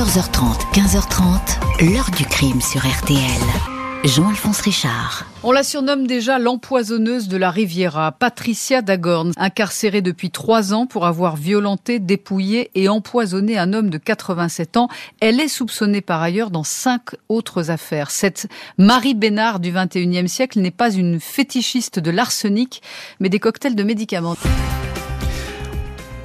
14h30, 0.00 0.72
15h30, 0.72 1.92
l'heure 1.92 2.10
du 2.16 2.24
crime 2.24 2.62
sur 2.62 2.80
RTL. 2.80 3.20
Jean-Alphonse 4.02 4.62
Richard. 4.62 5.26
On 5.42 5.52
la 5.52 5.62
surnomme 5.62 6.06
déjà 6.06 6.38
l'empoisonneuse 6.38 7.28
de 7.28 7.36
la 7.36 7.50
Riviera, 7.50 8.10
Patricia 8.10 8.80
Dagorn, 8.80 9.32
incarcérée 9.36 10.00
depuis 10.00 10.30
trois 10.30 10.72
ans 10.72 10.86
pour 10.86 11.04
avoir 11.04 11.36
violenté, 11.36 11.98
dépouillé 11.98 12.70
et 12.74 12.88
empoisonné 12.88 13.58
un 13.58 13.74
homme 13.74 13.90
de 13.90 13.98
87 13.98 14.78
ans. 14.78 14.88
Elle 15.20 15.38
est 15.38 15.48
soupçonnée 15.48 16.00
par 16.00 16.22
ailleurs 16.22 16.50
dans 16.50 16.64
cinq 16.64 17.10
autres 17.28 17.70
affaires. 17.70 18.10
Cette 18.10 18.48
Marie 18.78 19.14
Bénard 19.14 19.60
du 19.60 19.70
21e 19.70 20.28
siècle 20.28 20.60
n'est 20.60 20.70
pas 20.70 20.90
une 20.90 21.20
fétichiste 21.20 21.98
de 21.98 22.10
l'arsenic, 22.10 22.80
mais 23.20 23.28
des 23.28 23.38
cocktails 23.38 23.74
de 23.74 23.82
médicaments. 23.82 24.36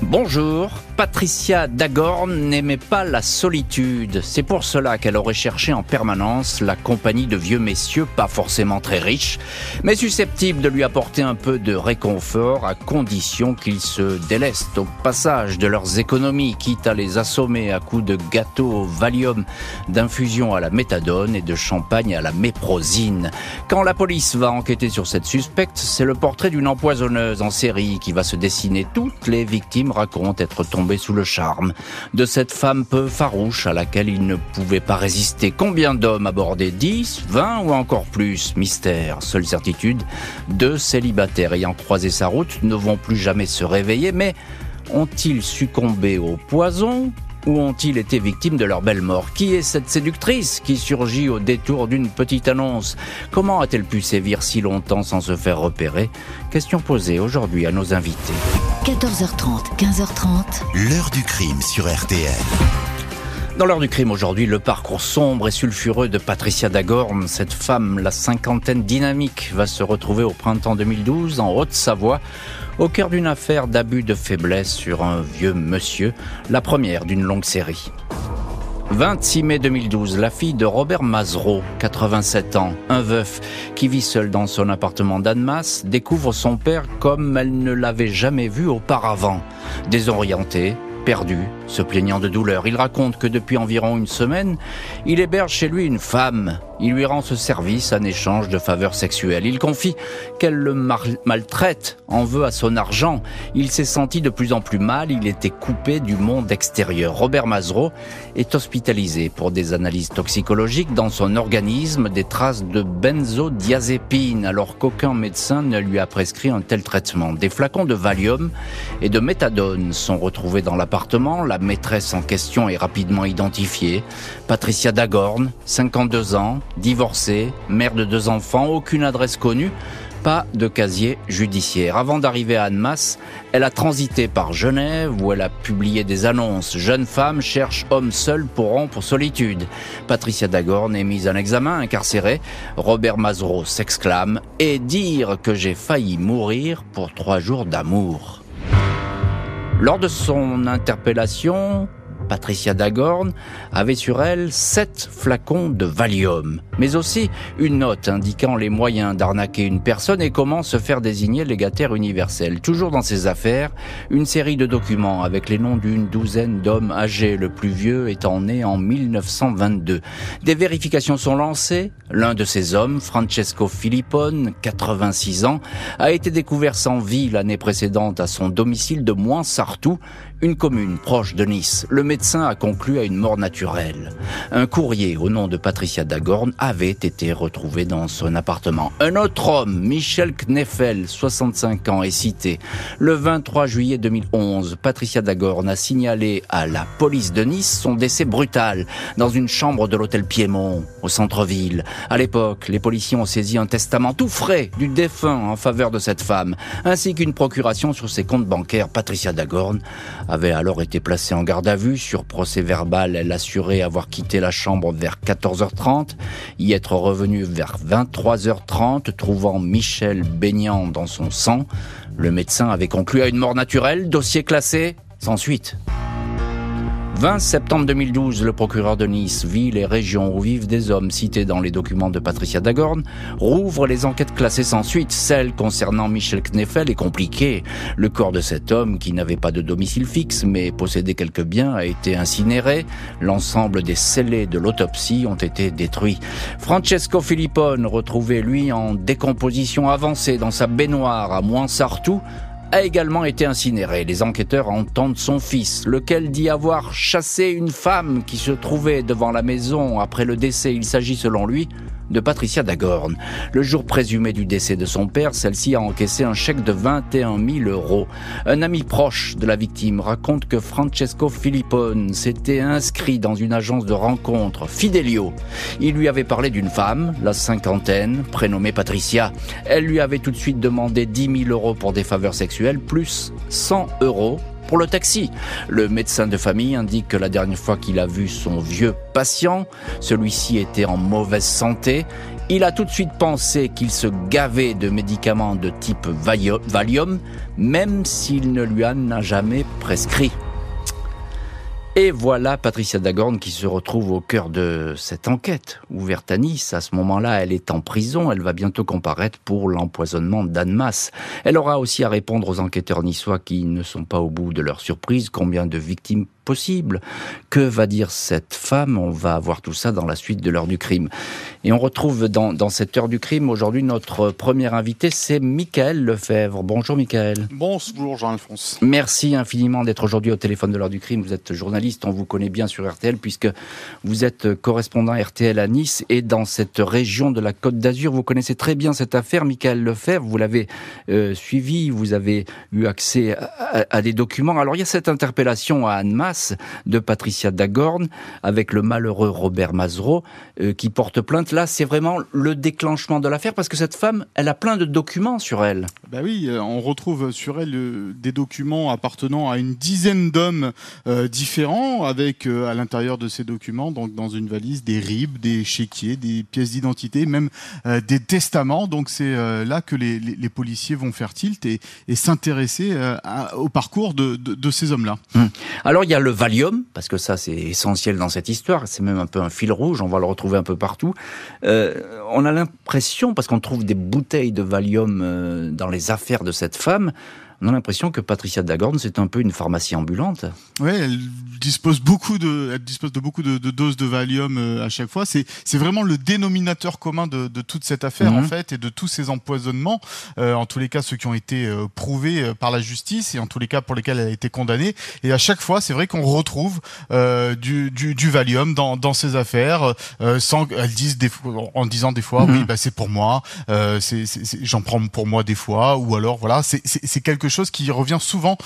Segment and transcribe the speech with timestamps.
[0.01, 4.19] Bonjour, Patricia Dagorn n'aimait pas la solitude.
[4.21, 8.81] C'est pour cela qu'elle aurait cherché en permanence la compagnie de vieux messieurs pas forcément
[8.81, 9.39] très riches,
[9.83, 14.85] mais susceptibles de lui apporter un peu de réconfort à condition qu'ils se délestent au
[15.01, 19.45] passage de leurs économies, quitte à les assommer à coups de gâteaux au Valium,
[19.87, 23.31] d'infusion à la méthadone et de champagne à la méprosine.
[23.69, 27.99] Quand la police va enquêter sur cette suspecte, c'est le portrait d'une empoisonneuse en série
[27.99, 28.85] qui va se dessiner.
[28.93, 31.73] Toutes les victimes racontent être tombées sous le charme
[32.13, 35.51] de cette femme peu farouche à laquelle il ne pouvait pas résister.
[35.51, 38.55] Combien d'hommes abordés 10, 20 ou encore plus?
[38.55, 39.17] Mystère.
[39.21, 40.03] Seule certitude,
[40.49, 44.35] deux célibataires ayant croisé sa route ne vont plus jamais se réveiller, mais
[44.93, 47.11] ont-ils succombé au poison?
[47.45, 49.33] Ou ont-ils été victimes de leur belle mort?
[49.33, 52.97] Qui est cette séductrice qui surgit au détour d'une petite annonce?
[53.31, 56.09] Comment a-t-elle pu sévir si longtemps sans se faire repérer?
[56.51, 58.33] Question posée aujourd'hui à nos invités.
[58.85, 60.89] 14h30, 15h30.
[60.89, 62.84] L'heure du crime sur RTL.
[63.57, 67.99] Dans l'heure du crime aujourd'hui, le parcours sombre et sulfureux de Patricia Dagorn, cette femme,
[67.99, 72.19] la cinquantaine dynamique, va se retrouver au printemps 2012 en Haute-Savoie
[72.79, 76.13] au cœur d'une affaire d'abus de faiblesse sur un vieux monsieur,
[76.49, 77.93] la première d'une longue série.
[78.91, 83.39] 26 mai 2012, la fille de Robert Mazereau, 87 ans, un veuf,
[83.73, 88.49] qui vit seul dans son appartement d'Annemasse, découvre son père comme elle ne l'avait jamais
[88.49, 89.41] vu auparavant.
[89.89, 90.75] Désorientée,
[91.05, 92.65] perdu, se plaignant de douleur.
[92.65, 94.57] Il raconte que depuis environ une semaine,
[95.05, 96.59] il héberge chez lui une femme.
[96.79, 99.45] Il lui rend ce service en échange de faveurs sexuelles.
[99.45, 99.95] Il confie
[100.39, 103.21] qu'elle le maltraite, en veut à son argent.
[103.53, 107.15] Il s'est senti de plus en plus mal, il était coupé du monde extérieur.
[107.15, 107.91] Robert Mazereau
[108.35, 115.13] est hospitalisé pour des analyses toxicologiques dans son organisme, des traces de benzodiazépine, alors qu'aucun
[115.13, 117.33] médecin ne lui a prescrit un tel traitement.
[117.33, 118.51] Des flacons de Valium
[119.01, 121.43] et de méthadone sont retrouvés dans l'appartement.
[121.43, 124.03] La maîtresse en question est rapidement identifiée.
[124.47, 129.71] Patricia Dagorn, 52 ans, divorcée, mère de deux enfants, aucune adresse connue,
[130.25, 131.97] pas de casier judiciaire.
[131.97, 133.19] Avant d'arriver à Annemasse,
[133.51, 136.75] elle a transité par Genève où elle a publié des annonces.
[136.77, 139.67] Jeune femme cherche homme seul pour rompre solitude.
[140.07, 142.41] Patricia Dagorn est mise en examen, incarcérée.
[142.75, 148.41] Robert Mazereau s'exclame et dire que j'ai failli mourir pour trois jours d'amour.
[149.79, 151.87] Lors de son interpellation,
[152.27, 153.33] Patricia Dagorn,
[153.71, 159.63] avait sur elle sept flacons de Valium, mais aussi une note indiquant les moyens d'arnaquer
[159.63, 162.61] une personne et comment se faire désigner légataire universel.
[162.61, 163.71] Toujours dans ses affaires,
[164.09, 168.41] une série de documents avec les noms d'une douzaine d'hommes âgés, le plus vieux étant
[168.41, 170.01] né en 1922.
[170.43, 171.91] Des vérifications sont lancées.
[172.11, 175.59] L'un de ces hommes, Francesco Filippone, 86 ans,
[175.99, 179.99] a été découvert sans vie l'année précédente à son domicile de Moinsartou,
[180.45, 181.87] une commune proche de Nice.
[181.89, 184.11] Le médecin a conclu à une mort naturelle.
[184.51, 188.91] Un courrier au nom de Patricia Dagorn avait été retrouvé dans son appartement.
[188.99, 192.59] Un autre homme, Michel Kneffel, 65 ans, est cité.
[192.99, 198.25] Le 23 juillet 2011, Patricia Dagorn a signalé à la police de Nice son décès
[198.25, 198.85] brutal
[199.17, 201.83] dans une chambre de l'hôtel Piémont, au centre-ville.
[202.11, 205.97] À l'époque, les policiers ont saisi un testament tout frais du défunt en faveur de
[205.97, 208.89] cette femme, ainsi qu'une procuration sur ses comptes bancaires.
[208.89, 209.79] Patricia Dagorn
[210.35, 211.97] avait alors été placée en garde à vue.
[211.97, 216.17] Sur procès verbal, elle assurait avoir quitté la chambre vers 14h30,
[216.59, 221.65] y être revenue vers 23h30, trouvant Michel baignant dans son sang.
[222.17, 225.77] Le médecin avait conclu à une mort naturelle, dossier classé, sans suite.
[227.17, 231.45] 20 septembre 2012, le procureur de Nice, ville et région où vivent des hommes cités
[231.45, 233.03] dans les documents de Patricia Dagorn,
[233.39, 235.13] rouvre les enquêtes classées sans suite.
[235.13, 237.63] Celle concernant Michel Kneffel est compliquée.
[237.95, 241.73] Le corps de cet homme, qui n'avait pas de domicile fixe mais possédait quelques biens,
[241.73, 242.85] a été incinéré.
[243.21, 246.19] L'ensemble des scellés de l'autopsie ont été détruits.
[246.59, 252.21] Francesco Filippone, retrouvé lui en décomposition avancée dans sa baignoire à Moinsartou,
[252.71, 254.03] a également été incinéré.
[254.05, 259.31] Les enquêteurs entendent son fils, lequel dit avoir chassé une femme qui se trouvait devant
[259.31, 260.73] la maison après le décès.
[260.73, 261.69] Il s'agit selon lui
[262.09, 263.17] de Patricia Dagorn.
[263.53, 267.37] Le jour présumé du décès de son père, celle-ci a encaissé un chèque de 21
[267.37, 268.07] 000 euros.
[268.45, 273.85] Un ami proche de la victime raconte que Francesco Filippone s'était inscrit dans une agence
[273.85, 275.33] de rencontres, Fidelio.
[275.79, 279.31] Il lui avait parlé d'une femme, la cinquantaine, prénommée Patricia.
[279.65, 283.33] Elle lui avait tout de suite demandé 10 000 euros pour des faveurs sexuelles, plus
[283.49, 285.29] 100 euros pour le taxi.
[285.67, 289.65] Le médecin de famille indique que la dernière fois qu'il a vu son vieux patient,
[289.99, 292.05] celui-ci était en mauvaise santé.
[292.49, 297.19] Il a tout de suite pensé qu'il se gavait de médicaments de type Valium,
[297.57, 300.31] même s'il ne lui en a jamais prescrit.
[301.97, 306.73] Et voilà Patricia Dagorn qui se retrouve au cœur de cette enquête ouverte à Nice.
[306.73, 308.33] À ce moment-là, elle est en prison.
[308.33, 310.77] Elle va bientôt comparaître pour l'empoisonnement d'Anne
[311.45, 314.61] Elle aura aussi à répondre aux enquêteurs niçois qui ne sont pas au bout de
[314.61, 315.29] leur surprise.
[315.29, 317.01] Combien de victimes possible.
[317.49, 318.97] Que va dire cette femme?
[318.97, 321.09] On va voir tout ça dans la suite de l'heure du crime.
[321.63, 326.03] Et on retrouve dans, dans cette heure du crime aujourd'hui notre premier invité, c'est Michael
[326.03, 326.61] Lefebvre.
[326.63, 327.47] Bonjour Michael.
[327.51, 328.77] Bonjour Jean-Alphonse.
[328.81, 331.23] Merci infiniment d'être aujourd'hui au téléphone de l'heure du crime.
[331.23, 333.47] Vous êtes journaliste, on vous connaît bien sur RTL puisque
[334.03, 338.11] vous êtes correspondant RTL à Nice et dans cette région de la Côte d'Azur.
[338.11, 340.25] Vous connaissez très bien cette affaire, Michael Lefebvre.
[340.25, 340.67] Vous l'avez
[341.09, 344.59] euh, suivi, vous avez eu accès à, à, des documents.
[344.59, 346.34] Alors il y a cette interpellation à Annemasse
[346.85, 348.07] de Patricia Dagorn
[348.43, 350.23] avec le malheureux Robert Mazereau
[350.61, 351.51] euh, qui porte plainte.
[351.51, 354.85] Là, c'est vraiment le déclenchement de l'affaire parce que cette femme, elle a plein de
[354.85, 355.87] documents sur elle.
[356.09, 360.71] Ben oui, euh, on retrouve sur elle euh, des documents appartenant à une dizaine d'hommes
[361.31, 366.15] différents avec à l'intérieur de ces documents, donc dans une valise, des ribes, des chéquiers,
[366.15, 367.49] des pièces d'identité, même
[367.85, 368.87] des testaments.
[368.87, 369.35] Donc c'est
[369.65, 371.79] là que les, policiers vont faire tilt et,
[372.15, 372.95] s'intéresser
[373.55, 375.17] au parcours de, ces hommes-là.
[375.35, 375.49] Hum.
[375.83, 379.03] Alors il y a le Valium, parce que ça c'est essentiel dans cette histoire, c'est
[379.03, 381.13] même un peu un fil rouge, on va le retrouver un peu partout.
[381.63, 381.93] Euh,
[382.31, 386.51] on a l'impression, parce qu'on trouve des bouteilles de Valium euh, dans les affaires de
[386.51, 387.13] cette femme,
[387.65, 390.45] on a l'impression que Patricia Dagorn, c'est un peu une pharmacie ambulante.
[390.79, 391.19] Oui, elle
[391.59, 395.25] dispose beaucoup de, elle dispose de beaucoup de, doses de Valium euh, à chaque fois.
[395.25, 398.47] C'est, c'est vraiment le dénominateur commun de, de toute cette affaire en mhm.
[398.47, 399.99] fait et de tous ces empoisonnements.
[400.37, 403.39] Euh, en tous les cas, ceux qui ont été euh, prouvés par la justice et
[403.39, 404.95] en tous les cas pour lesquels elle a été condamnée.
[405.23, 409.35] Et à chaque fois, c'est vrai qu'on retrouve du, du, du, Valium dans, dans ces
[409.35, 409.95] affaires,
[410.39, 411.29] sans elles disent des,
[411.73, 412.65] en disant des fois, oui, mhm.
[412.65, 413.41] bah c'est pour moi,
[413.99, 417.89] c'est, c'est, j'en prends pour moi des fois, ou alors voilà, c'est quelque chose qui
[417.91, 418.57] revient souvent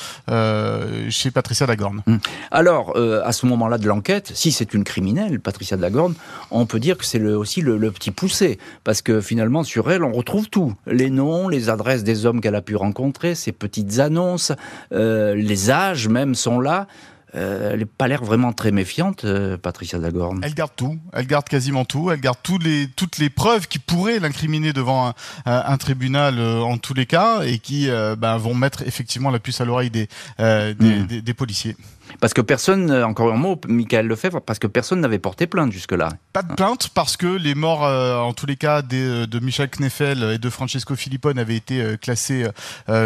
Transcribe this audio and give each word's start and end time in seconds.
chez 1.10 1.32
Patricia 1.32 1.66
Dagorn. 1.66 2.02
Mhm. 2.06 2.20
Alors 2.52 2.94
euh, 2.96 3.22
à 3.24 3.32
ce 3.32 3.46
moment-là 3.48 3.78
de 3.78 3.88
l'enquête, 3.88 4.32
si 4.34 4.52
c'est 4.52 4.74
une 4.74 4.84
criminelle, 4.84 5.40
Patricia 5.40 5.78
Dagorn, 5.78 6.14
on 6.52 6.66
peut 6.66 6.80
dire 6.80 6.98
que 6.98 7.06
c'est 7.06 7.22
aussi 7.22 7.62
le, 7.62 7.92
petit 7.92 8.12
poussé, 8.12 8.60
parce 8.84 9.02
que 9.02 9.22
finalement 9.22 9.64
sur 9.64 9.92
elle, 9.92 10.04
on 10.04 10.12
retrouve 10.12 10.50
tout 10.50 10.74
les 10.86 11.10
noms, 11.10 11.48
les 11.48 11.70
adresses 11.70 12.04
des 12.04 12.26
hommes 12.26 12.42
qu'elle 12.42 12.56
a 12.56 12.62
pu 12.62 12.76
rencontrer, 12.76 13.36
ses 13.36 13.52
petites 13.52 14.00
annonces, 14.00 14.52
euh, 14.94 15.36
les 15.36 15.72
âges 15.72 16.08
même 16.08 16.36
sont 16.36 16.60
là. 16.60 16.88
Euh, 17.36 17.72
elle 17.74 17.80
n'a 17.82 17.86
pas 17.86 18.08
l'air 18.08 18.24
vraiment 18.24 18.54
très 18.54 18.72
méfiante, 18.72 19.26
Patricia 19.62 20.00
Dagorn. 20.00 20.42
Elle 20.44 20.54
garde 20.54 20.72
tout, 20.76 20.98
elle 21.14 21.28
garde 21.28 21.48
quasiment 21.48 21.86
tout, 21.86 22.12
elle 22.12 22.20
garde 22.20 22.38
les, 22.62 22.88
toutes 22.96 23.18
les 23.18 23.30
preuves 23.30 23.68
qui 23.68 23.80
pourraient 23.80 24.20
l'incriminer 24.20 24.74
devant 24.74 25.14
un, 25.46 25.78
tribunal 25.78 26.40
en 26.40 26.78
tous 26.78 26.94
les 26.94 27.06
cas 27.06 27.42
et 27.44 27.60
qui 27.60 27.88
ben, 28.18 28.38
vont 28.38 28.54
mettre 28.54 28.82
effectivement 28.84 29.30
la 29.30 29.40
puce 29.40 29.62
à 29.62 29.66
l'oreille 29.66 29.92
des, 29.92 30.08
hmm. 30.40 31.06
des 31.06 31.34
policiers. 31.34 31.76
Parce 32.20 32.34
que 32.34 32.42
personne, 32.42 32.90
euh, 32.92 33.06
encore 33.06 33.32
un 33.32 33.38
mot, 33.38 33.60
Michael 33.68 34.08
Lefebvre, 34.08 34.42
parce 34.42 34.60
que 34.60 34.68
personne 34.68 35.02
n'avait 35.02 35.20
porté 35.20 35.48
plainte 35.48 35.72
jusque-là. 35.72 36.10
Pas 36.34 36.44
de 36.44 36.54
plainte 36.54 36.90
parce 36.94 37.18
que 37.18 37.28
les 37.28 37.56
morts, 37.56 37.86
euh, 37.86 38.18
en 38.18 38.34
tous 38.34 38.46
les 38.46 38.56
cas, 38.56 38.82
euh, 38.94 39.26
de 39.26 39.40
Michel 39.40 39.70
Kneffel 39.70 40.24
et 40.24 40.38
de 40.38 40.50
Francesco 40.50 40.96
Filippone 40.96 41.40
avaient 41.40 41.56
été 41.56 41.98
classés 42.02 42.46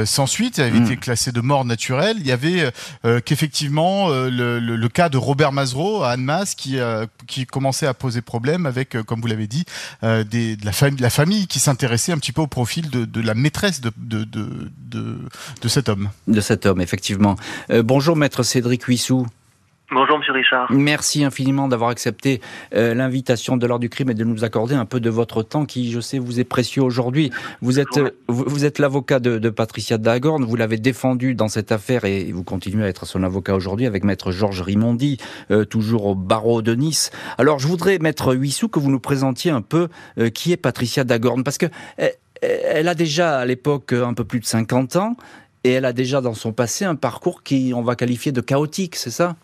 sans 0.06 0.28
suite, 0.28 0.60
avaient 0.60 0.80
hmm. 0.80 0.86
été 0.86 0.98
classés 0.98 1.32
de 1.32 1.42
mort 1.42 1.66
naturelle. 1.66 2.18
Il 2.20 2.28
y 2.28 2.32
avait 2.32 2.72
qu'effectivement 3.26 4.10
le, 4.10 4.88
cas 4.88 5.10
de 5.10 5.18
Robert 5.18 5.52
Mazereau 5.52 6.04
à 6.04 6.12
Annemasse 6.12 6.56
qui, 6.56 6.78
qui 7.28 7.46
commençait 7.46 7.88
à 7.88 7.94
poser 7.94 8.22
problème 8.22 8.66
avec, 8.66 9.02
comme 9.04 9.22
vous 9.22 9.28
l'avez 9.28 9.48
dit, 9.48 9.66
des, 10.02 10.56
de, 10.56 10.66
la 10.66 10.72
famille, 10.72 11.00
la 11.00 11.10
famille 11.10 11.48
qui 11.48 11.60
s'intéressait 11.60 12.12
un 12.12 12.18
petit 12.18 12.32
peu 12.32 12.42
au 12.42 12.48
profil 12.48 12.90
de, 12.90 13.06
de 13.06 13.22
la 13.22 13.34
maîtresse 13.34 13.82
de, 13.82 13.92
de, 13.98 14.24
de, 14.24 14.48
de, 15.62 15.68
cet 15.68 15.90
homme. 15.90 16.10
De 16.28 16.42
cet 16.42 16.66
homme, 16.66 16.82
effectivement. 16.82 17.36
bonjour, 17.70 18.16
maître 18.16 18.44
Cédric 18.44 18.88
Bonjour 19.94 20.18
Monsieur 20.18 20.34
Richard. 20.34 20.72
Merci 20.72 21.24
infiniment 21.24 21.68
d'avoir 21.68 21.92
accepté 21.92 22.42
euh, 22.74 22.96
l'invitation 22.96 23.58
de 23.58 23.68
l'heure 23.68 23.80
du 23.80 23.90
crime 23.90 24.10
et 24.10 24.16
de 24.16 24.24
nous 24.24 24.44
accorder 24.44 24.74
un 24.74 24.86
peu 24.86 25.00
de 25.00 25.10
votre 25.10 25.44
temps 25.44 25.66
qui, 25.66 25.92
je 25.92 26.00
sais, 26.00 26.18
vous 26.18 26.40
est 26.40 26.46
précieux 26.46 26.82
aujourd'hui. 26.82 27.32
Vous 27.62 27.80
êtes, 27.80 28.00
vous, 28.28 28.66
êtes 28.66 28.80
l'avocat 28.80 29.20
de, 29.20 29.50
Patricia 29.50 30.00
Dagorn, 30.00 30.44
vous 30.46 30.56
l'avez 30.56 30.78
défendu 30.78 31.36
dans 31.36 31.48
cette 31.48 31.72
affaire 31.72 32.06
et 32.06 32.32
vous 32.32 32.44
continuez 32.44 32.86
à 32.86 32.88
être 32.88 33.06
son 33.06 33.22
avocat 33.22 33.54
aujourd'hui 33.54 33.86
avec 33.86 34.04
maître 34.04 34.32
Georges 34.32 34.62
Rimondi, 34.62 35.18
euh, 35.52 35.64
toujours 35.64 36.08
au 36.08 36.16
barreau 36.16 36.64
de 36.64 36.74
Nice. 36.74 37.12
Alors 37.38 37.60
je 37.60 37.68
voudrais, 37.68 38.00
maître 38.00 38.34
Huissou, 38.34 38.70
que 38.70 38.80
vous 38.80 38.90
nous 38.90 39.00
présentiez 39.00 39.52
un 39.52 39.62
peu 39.62 39.90
euh, 40.18 40.30
qui 40.30 40.54
est 40.54 40.58
Patricia 40.58 41.04
Dagorn 41.04 41.44
parce 41.44 41.60
que 41.60 41.68
elle 42.42 42.90
a 42.90 42.96
déjà 42.96 43.40
à 43.40 43.46
l'époque 43.46 43.94
un 43.94 44.14
peu 44.14 44.26
plus 44.26 44.42
de 44.42 44.46
50 44.46 44.98
ans 44.98 45.16
et 45.64 45.72
elle 45.72 45.86
a 45.86 45.94
déjà 45.94 46.22
dans 46.22 46.34
son 46.34 46.54
passé 46.54 46.86
un 46.86 46.96
parcours 46.96 47.44
qui, 47.44 47.74
on 47.76 47.82
va 47.82 47.96
qualifier 47.96 48.32
de 48.32 48.42
chaotique, 48.42 48.96
c'est 48.96 49.12
ça? 49.12 49.36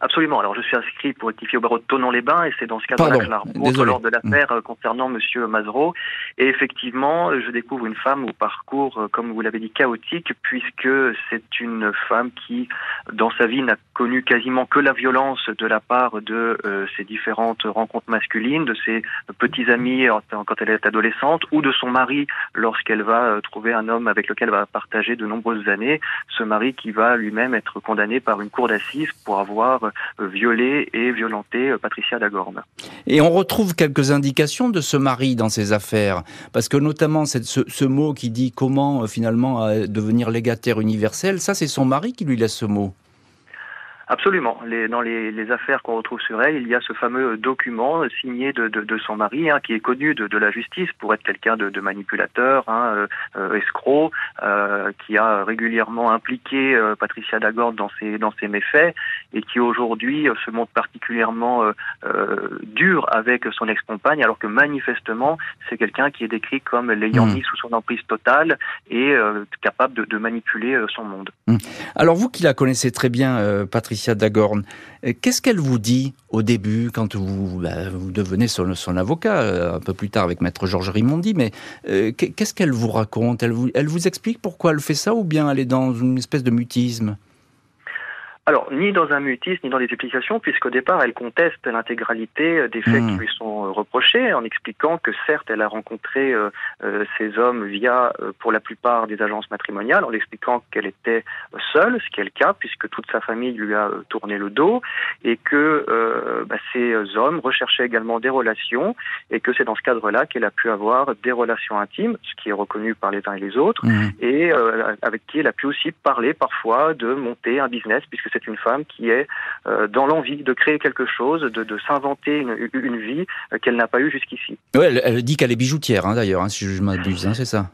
Absolument. 0.00 0.40
Alors, 0.40 0.54
je 0.54 0.62
suis 0.62 0.76
inscrit 0.76 1.12
pour 1.12 1.28
rectifier 1.28 1.58
au 1.58 1.60
barreau 1.60 1.78
de 1.78 1.84
Tonon-les-Bains 1.84 2.44
et 2.44 2.52
c'est 2.58 2.66
dans 2.66 2.80
ce 2.80 2.86
cadre-là 2.86 3.18
que 3.18 3.82
lors 3.82 4.00
de 4.00 4.08
l'affaire 4.08 4.52
euh, 4.52 4.60
concernant 4.62 5.08
Monsieur 5.08 5.46
Mazereau. 5.46 5.94
Et 6.38 6.46
effectivement, 6.46 7.30
je 7.38 7.50
découvre 7.50 7.86
une 7.86 7.94
femme 7.94 8.24
au 8.24 8.32
parcours, 8.32 8.98
euh, 8.98 9.08
comme 9.08 9.32
vous 9.32 9.40
l'avez 9.40 9.58
dit, 9.58 9.70
chaotique, 9.70 10.32
puisque 10.42 10.88
c'est 11.28 11.60
une 11.60 11.92
femme 12.08 12.30
qui, 12.46 12.68
dans 13.12 13.30
sa 13.32 13.46
vie, 13.46 13.62
n'a 13.62 13.76
connu 13.92 14.22
quasiment 14.22 14.64
que 14.64 14.80
la 14.80 14.92
violence 14.92 15.50
de 15.58 15.66
la 15.66 15.80
part 15.80 16.22
de 16.22 16.58
euh, 16.64 16.86
ses 16.96 17.04
différentes 17.04 17.62
rencontres 17.64 18.10
masculines, 18.10 18.64
de 18.64 18.74
ses 18.86 19.02
petits 19.38 19.70
amis 19.70 20.06
quand 20.30 20.60
elle 20.60 20.70
est 20.70 20.86
adolescente, 20.86 21.42
ou 21.52 21.60
de 21.60 21.72
son 21.72 21.90
mari 21.90 22.26
lorsqu'elle 22.54 23.02
va 23.02 23.40
trouver 23.42 23.74
un 23.74 23.88
homme 23.88 24.08
avec 24.08 24.28
lequel 24.28 24.48
elle 24.48 24.54
va 24.54 24.66
partager 24.66 25.16
de 25.16 25.26
nombreuses 25.26 25.68
années. 25.68 26.00
Ce 26.28 26.42
mari 26.42 26.74
qui 26.74 26.90
va 26.90 27.16
lui-même 27.16 27.54
être 27.54 27.80
condamné 27.80 28.20
par 28.20 28.40
une 28.40 28.50
cour 28.50 28.68
d'assises 28.68 29.12
pour 29.24 29.38
avoir 29.38 29.84
euh, 29.84 29.89
violé 30.18 30.88
et 30.92 31.12
violenté 31.12 31.70
euh, 31.70 31.78
Patricia 31.78 32.18
Dagorn. 32.18 32.62
Et 33.06 33.20
on 33.20 33.30
retrouve 33.30 33.74
quelques 33.74 34.10
indications 34.10 34.68
de 34.68 34.80
ce 34.80 34.96
mari 34.96 35.36
dans 35.36 35.48
ces 35.48 35.72
affaires, 35.72 36.22
parce 36.52 36.68
que 36.68 36.76
notamment 36.76 37.26
ce, 37.26 37.38
ce, 37.42 37.84
mot 37.84 38.14
qui 38.14 38.30
dit 38.30 38.52
comment 38.52 39.02
euh, 39.02 39.06
finalement 39.06 39.68
devenir 39.86 40.30
légataire 40.30 40.80
universel, 40.80 41.40
ça 41.40 41.54
c'est 41.54 41.66
son 41.66 41.84
mari 41.84 42.12
qui 42.12 42.24
lui 42.24 42.36
laisse 42.36 42.54
ce 42.54 42.66
mot. 42.66 42.94
Absolument. 44.10 44.58
Les, 44.66 44.88
dans 44.88 45.02
les, 45.02 45.30
les 45.30 45.52
affaires 45.52 45.82
qu'on 45.82 45.94
retrouve 45.94 46.20
sur 46.20 46.42
elle, 46.42 46.56
il 46.56 46.66
y 46.66 46.74
a 46.74 46.80
ce 46.80 46.92
fameux 46.94 47.36
document 47.36 48.02
signé 48.20 48.52
de, 48.52 48.66
de, 48.66 48.80
de 48.80 48.98
son 48.98 49.14
mari, 49.14 49.48
hein, 49.48 49.60
qui 49.64 49.72
est 49.72 49.78
connu 49.78 50.16
de, 50.16 50.26
de, 50.26 50.36
la 50.36 50.50
justice 50.50 50.88
pour 50.98 51.14
être 51.14 51.22
quelqu'un 51.22 51.56
de, 51.56 51.70
de, 51.70 51.80
manipulateur, 51.80 52.64
hein, 52.66 52.92
euh, 52.96 53.06
euh 53.36 53.54
escroc, 53.54 54.10
euh, 54.42 54.90
qui 55.06 55.16
a 55.16 55.44
régulièrement 55.44 56.10
impliqué 56.10 56.74
euh, 56.74 56.96
Patricia 56.96 57.38
Dagord 57.38 57.72
dans 57.72 57.88
ses, 58.00 58.18
dans 58.18 58.32
ses 58.40 58.48
méfaits 58.48 58.96
et 59.32 59.42
qui 59.42 59.60
aujourd'hui 59.60 60.28
euh, 60.28 60.34
se 60.44 60.50
montre 60.50 60.72
particulièrement 60.72 61.62
dur 62.62 63.06
avec 63.12 63.44
son 63.56 63.68
ex-compagne, 63.68 64.24
alors 64.24 64.38
que 64.38 64.48
manifestement, 64.48 65.38
c'est 65.68 65.76
quelqu'un 65.76 66.10
qui 66.10 66.24
est 66.24 66.28
décrit 66.28 66.60
comme 66.60 66.90
l'ayant 66.90 67.26
mmh. 67.26 67.34
mis 67.34 67.42
sous 67.42 67.56
son 67.58 67.72
emprise 67.72 68.00
totale 68.08 68.58
et 68.90 69.14
capable 69.62 69.94
de, 69.94 70.04
de 70.04 70.18
manipuler 70.18 70.82
son 70.94 71.04
monde. 71.04 71.30
Mmh. 71.46 71.56
Alors 71.94 72.16
vous 72.16 72.28
qui 72.28 72.42
la 72.42 72.54
connaissez 72.54 72.90
très 72.90 73.08
bien, 73.08 73.66
Patricia, 73.70 73.99
Dagorn. 74.08 74.64
Euh, 75.06 75.12
qu'est-ce 75.20 75.42
qu'elle 75.42 75.58
vous 75.58 75.78
dit 75.78 76.14
au 76.28 76.42
début, 76.42 76.90
quand 76.92 77.16
vous, 77.16 77.60
bah, 77.60 77.88
vous 77.90 78.10
devenez 78.10 78.48
son, 78.48 78.96
avocat, 78.96 79.40
euh, 79.40 79.76
un 79.76 79.80
peu 79.80 79.94
plus 79.94 80.10
tard 80.10 80.24
avec 80.24 80.40
Maître 80.40 80.66
Georges 80.66 80.90
Rimondi, 80.90 81.34
mais 81.34 81.50
euh, 81.88 82.12
qu'est-ce 82.12 82.54
qu'elle 82.54 82.72
vous 82.72 82.90
raconte? 82.90 83.42
Elle 83.42 83.52
vous, 83.52 83.70
elle 83.74 83.88
vous 83.88 84.06
explique 84.06 84.40
pourquoi 84.40 84.72
elle 84.72 84.80
fait 84.80 84.94
ça 84.94 85.14
ou 85.14 85.24
bien 85.24 85.50
elle 85.50 85.58
est 85.58 85.64
dans 85.64 85.94
une 85.94 86.18
espèce 86.18 86.42
de 86.42 86.50
mutisme? 86.50 87.16
Alors, 88.46 88.72
ni 88.72 88.90
dans 88.92 89.12
un 89.12 89.20
mutisme, 89.20 89.60
ni 89.64 89.70
dans 89.70 89.78
des 89.78 89.84
explications, 89.84 90.40
puisqu'au 90.40 90.70
départ, 90.70 91.02
elle 91.04 91.12
conteste 91.12 91.66
l'intégralité 91.66 92.58
euh, 92.58 92.68
des 92.68 92.80
faits 92.80 92.94
qui 92.94 93.12
mmh. 93.12 93.18
lui 93.18 93.28
sont 93.36 93.66
euh, 93.66 93.70
reprochés, 93.70 94.32
en 94.32 94.44
expliquant 94.44 94.96
que 94.96 95.10
certes, 95.26 95.50
elle 95.50 95.60
a 95.60 95.68
rencontré 95.68 96.32
euh, 96.32 96.50
ces 97.18 97.38
hommes 97.38 97.66
via, 97.66 98.12
pour 98.38 98.50
la 98.50 98.60
plupart, 98.60 99.06
des 99.06 99.20
agences 99.20 99.50
matrimoniales, 99.50 100.04
en 100.04 100.12
expliquant 100.12 100.62
qu'elle 100.70 100.86
était 100.86 101.22
seule, 101.72 102.00
ce 102.00 102.10
qui 102.10 102.22
est 102.22 102.24
le 102.24 102.30
cas, 102.30 102.54
puisque 102.58 102.88
toute 102.88 103.04
sa 103.12 103.20
famille 103.20 103.52
lui 103.52 103.74
a 103.74 103.90
tourné 104.08 104.38
le 104.38 104.48
dos, 104.48 104.80
et 105.22 105.36
que 105.36 106.44
bah, 106.48 106.56
ces 106.72 106.94
hommes 107.16 107.40
recherchaient 107.40 107.84
également 107.84 108.20
des 108.20 108.30
relations, 108.30 108.96
et 109.30 109.40
que 109.40 109.52
c'est 109.52 109.64
dans 109.64 109.74
ce 109.74 109.82
cadre-là 109.82 110.26
qu'elle 110.26 110.44
a 110.44 110.50
pu 110.50 110.70
avoir 110.70 111.14
des 111.22 111.32
relations 111.32 111.78
intimes, 111.78 112.16
ce 112.22 112.42
qui 112.42 112.48
est 112.48 112.52
reconnu 112.52 112.94
par 112.94 113.10
les 113.10 113.20
uns 113.26 113.34
et 113.34 113.40
les 113.40 113.56
autres, 113.56 113.86
mmh. 113.86 114.10
et 114.20 114.52
avec 115.02 115.26
qui 115.26 115.40
elle 115.40 115.46
a 115.46 115.52
pu 115.52 115.66
aussi 115.66 115.92
parler 115.92 116.32
parfois 116.32 116.94
de 116.94 117.14
monter 117.14 117.60
un 117.60 117.68
business, 117.68 118.02
puisque 118.08 118.29
c'est 118.32 118.46
une 118.46 118.56
femme 118.56 118.84
qui 118.84 119.10
est 119.10 119.26
euh, 119.66 119.86
dans 119.86 120.06
l'envie 120.06 120.42
de 120.42 120.52
créer 120.52 120.78
quelque 120.78 121.06
chose, 121.06 121.42
de, 121.42 121.78
s'inventer 121.86 122.38
une, 122.38 122.54
vie 122.98 123.26
euh, 123.52 123.58
qu'elle 123.58 123.76
n'a 123.76 123.88
pas 123.88 124.00
eue 124.00 124.10
jusqu'ici. 124.10 124.58
Oui, 124.74 124.86
elle, 125.02 125.22
dit 125.22 125.36
qu'elle 125.36 125.52
est 125.52 125.56
bijoutière, 125.56 126.06
hein, 126.06 126.14
d'ailleurs, 126.14 126.42
hein, 126.42 126.48
si 126.48 126.66
je 126.66 126.82
m'abuse, 126.82 127.26
hein, 127.26 127.34
c'est 127.34 127.44
ça. 127.44 127.70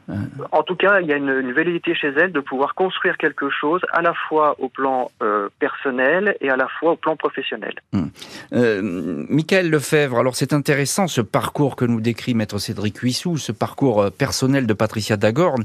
En 0.52 0.62
tout 0.62 0.76
cas, 0.76 1.00
il 1.00 1.06
y 1.06 1.12
a 1.12 1.16
une, 1.16 1.30
une, 1.30 1.52
velléité 1.52 1.94
chez 1.94 2.08
elle 2.08 2.32
de 2.32 2.40
pouvoir 2.40 2.75
construire 2.75 3.16
quelque 3.16 3.50
chose 3.50 3.80
à 3.92 4.02
la 4.02 4.14
fois 4.14 4.56
au 4.58 4.68
plan 4.68 5.10
euh, 5.22 5.48
personnel 5.58 6.36
et 6.40 6.50
à 6.50 6.56
la 6.56 6.68
fois 6.68 6.92
au 6.92 6.96
plan 6.96 7.16
professionnel. 7.16 7.75
Hum. 7.92 8.10
Michael 9.30 9.70
Lefebvre, 9.70 10.18
alors 10.18 10.36
c'est 10.36 10.52
intéressant 10.52 11.08
ce 11.08 11.20
parcours 11.20 11.76
que 11.76 11.84
nous 11.84 12.00
décrit 12.00 12.34
Maître 12.34 12.58
Cédric 12.58 12.98
Huissou, 12.98 13.36
ce 13.36 13.52
parcours 13.52 14.10
personnel 14.12 14.66
de 14.66 14.75
Patricia 14.75 15.16
Dagorn 15.16 15.64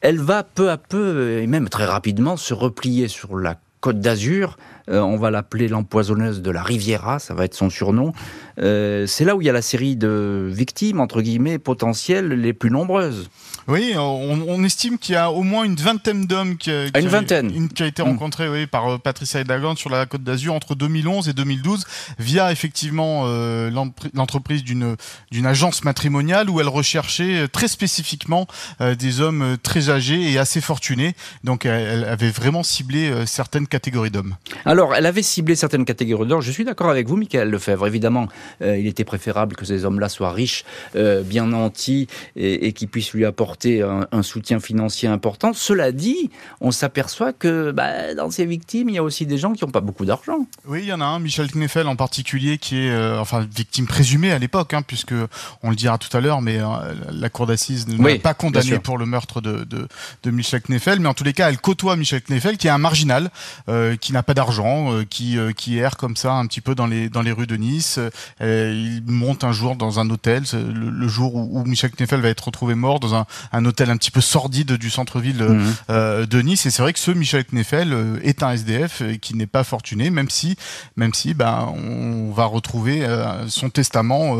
elle 0.00 0.18
va 0.18 0.42
peu 0.42 0.70
à 0.70 0.76
peu, 0.76 1.38
et 1.38 1.46
même 1.46 1.68
très 1.68 1.84
rapidement, 1.84 2.36
se 2.36 2.54
replier 2.54 3.08
sur 3.08 3.36
la 3.36 3.56
Côte 3.80 4.00
d'Azur. 4.00 4.56
Euh, 4.88 5.00
on 5.00 5.16
va 5.16 5.30
l'appeler 5.30 5.68
l'empoisonneuse 5.68 6.42
de 6.42 6.50
la 6.50 6.62
Riviera, 6.62 7.18
ça 7.18 7.34
va 7.34 7.44
être 7.44 7.54
son 7.54 7.70
surnom. 7.70 8.12
Euh, 8.60 9.06
c'est 9.06 9.24
là 9.24 9.36
où 9.36 9.42
il 9.42 9.44
y 9.44 9.50
a 9.50 9.52
la 9.52 9.62
série 9.62 9.96
de 9.96 10.48
victimes, 10.50 11.00
entre 11.00 11.22
guillemets, 11.22 11.58
potentielles 11.58 12.28
les 12.28 12.52
plus 12.52 12.70
nombreuses. 12.70 13.30
Oui, 13.68 13.94
on, 13.98 14.64
estime 14.64 14.98
qu'il 14.98 15.14
y 15.14 15.18
a 15.18 15.30
au 15.30 15.42
moins 15.42 15.64
une 15.64 15.76
vingtaine 15.76 16.24
d'hommes 16.24 16.56
qui, 16.56 16.70
qui, 16.70 16.90
ah, 16.94 17.00
une 17.00 17.08
vingtaine. 17.08 17.68
qui 17.68 17.82
a 17.82 17.86
été 17.86 18.00
rencontrés 18.00 18.48
oui, 18.48 18.66
par 18.66 18.94
euh, 18.94 18.98
Patricia 18.98 19.40
Edagan 19.40 19.76
sur 19.76 19.90
la 19.90 20.06
Côte 20.06 20.24
d'Azur 20.24 20.54
entre 20.54 20.74
2011 20.74 21.28
et 21.28 21.34
2012 21.34 21.84
via 22.18 22.50
effectivement 22.50 23.24
euh, 23.26 23.70
l'entreprise 24.14 24.64
d'une 24.64 24.96
d'une 25.30 25.46
agence 25.46 25.84
matrimoniale 25.84 26.48
où 26.48 26.60
elle 26.60 26.68
recherchait 26.68 27.46
très 27.48 27.68
spécifiquement 27.68 28.46
des 28.80 29.20
hommes 29.20 29.56
très 29.62 29.90
âgés 29.90 30.32
et 30.32 30.38
assez 30.38 30.60
fortunés. 30.60 31.14
Donc 31.44 31.66
elle 31.66 32.04
avait 32.04 32.30
vraiment 32.30 32.62
ciblé 32.62 33.26
certaines 33.26 33.66
catégories 33.66 34.10
d'hommes. 34.10 34.36
Alors, 34.64 34.77
elle 34.96 35.06
avait 35.06 35.22
ciblé 35.22 35.56
certaines 35.56 35.84
catégories 35.84 36.26
d'hommes. 36.26 36.40
Je 36.40 36.50
suis 36.50 36.64
d'accord 36.64 36.90
avec 36.90 37.08
vous, 37.08 37.16
Michael 37.16 37.50
Lefebvre. 37.50 37.86
Évidemment, 37.86 38.28
il 38.60 38.86
était 38.86 39.04
préférable 39.04 39.56
que 39.56 39.64
ces 39.64 39.84
hommes-là 39.84 40.08
soient 40.08 40.32
riches, 40.32 40.64
bien 40.94 41.46
nantis 41.46 42.06
et, 42.36 42.66
et 42.66 42.72
qui 42.72 42.86
puissent 42.86 43.12
lui 43.12 43.24
apporter 43.24 43.82
un, 43.82 44.22
soutien 44.22 44.60
financier 44.60 45.08
important. 45.08 45.52
Cela 45.52 45.92
dit, 45.92 46.30
on 46.60 46.70
s'aperçoit 46.70 47.32
que 47.32 47.70
bah, 47.70 48.14
dans 48.14 48.30
ces 48.30 48.46
victimes, 48.46 48.88
il 48.88 48.96
y 48.96 48.98
a 48.98 49.02
aussi 49.02 49.26
des 49.26 49.38
gens 49.38 49.52
qui 49.52 49.64
n'ont 49.64 49.70
pas 49.70 49.80
beaucoup 49.80 50.04
d'argent. 50.04 50.46
Oui, 50.66 50.80
il 50.82 50.88
y 50.88 50.92
en 50.92 51.00
a 51.00 51.04
un, 51.04 51.18
Michel 51.18 51.50
Kneffel 51.50 51.86
en 51.86 51.96
particulier, 51.96 52.58
qui 52.58 52.78
est 52.78 52.90
euh, 52.90 53.20
enfin 53.20 53.46
victime 53.54 53.86
présumée 53.86 54.32
à 54.32 54.38
l'époque, 54.38 54.74
hein, 54.74 54.82
puisque 54.82 55.14
on 55.62 55.70
le 55.70 55.76
dira 55.76 55.98
tout 55.98 56.14
à 56.16 56.20
l'heure, 56.20 56.42
mais 56.42 56.58
euh, 56.58 56.66
la 57.10 57.30
cour 57.30 57.46
d'assises 57.46 57.88
ne 57.88 58.06
l'a 58.06 58.18
pas 58.18 58.34
condamné 58.34 58.78
pour 58.78 58.98
le 58.98 59.06
meurtre 59.06 59.40
de, 59.40 59.64
de, 59.64 60.30
Michel 60.30 60.60
Kneffel. 60.62 61.00
Mais 61.00 61.08
en 61.08 61.14
tous 61.14 61.24
les 61.24 61.32
cas, 61.32 61.48
elle 61.48 61.58
côtoie 61.58 61.96
Michel 61.96 62.22
Kneffel, 62.22 62.56
qui 62.58 62.66
est 62.66 62.70
un 62.70 62.78
marginal, 62.78 63.30
euh, 63.68 63.96
qui 63.96 64.12
n'a 64.12 64.22
pas 64.22 64.34
d'argent, 64.34 64.67
qui, 65.10 65.38
qui 65.56 65.78
erre 65.78 65.96
comme 65.96 66.16
ça 66.16 66.34
un 66.34 66.46
petit 66.46 66.60
peu 66.60 66.74
dans 66.74 66.86
les, 66.86 67.08
dans 67.08 67.22
les 67.22 67.32
rues 67.32 67.46
de 67.46 67.56
Nice. 67.56 67.98
il 68.40 69.02
monte 69.06 69.44
un 69.44 69.52
jour 69.52 69.76
dans 69.76 70.00
un 70.00 70.08
hôtel, 70.10 70.42
le, 70.52 71.08
jour 71.08 71.34
où, 71.34 71.60
où 71.60 71.64
Michel 71.64 71.90
Kneffel 71.90 72.20
va 72.20 72.28
être 72.28 72.44
retrouvé 72.44 72.74
mort 72.74 73.00
dans 73.00 73.14
un, 73.14 73.26
un 73.52 73.64
hôtel 73.64 73.90
un 73.90 73.96
petit 73.96 74.10
peu 74.10 74.20
sordide 74.20 74.72
du 74.74 74.90
centre-ville 74.90 75.42
mhm. 75.42 75.74
euh, 75.90 76.26
de 76.26 76.40
Nice. 76.40 76.66
Et 76.66 76.70
c'est 76.70 76.82
vrai 76.82 76.92
que 76.92 76.98
ce 76.98 77.10
Michel 77.10 77.44
Kneffel 77.44 77.92
euh, 77.92 78.20
est 78.22 78.42
un 78.42 78.52
SDF 78.52 79.02
euh, 79.02 79.16
qui 79.16 79.34
n'est 79.34 79.46
pas 79.46 79.64
fortuné, 79.64 80.10
même 80.10 80.30
si, 80.30 80.56
même 80.96 81.14
si, 81.14 81.34
ben, 81.34 81.72
on 81.74 82.32
va 82.32 82.44
retrouver 82.44 83.06
son 83.48 83.70
testament 83.70 84.36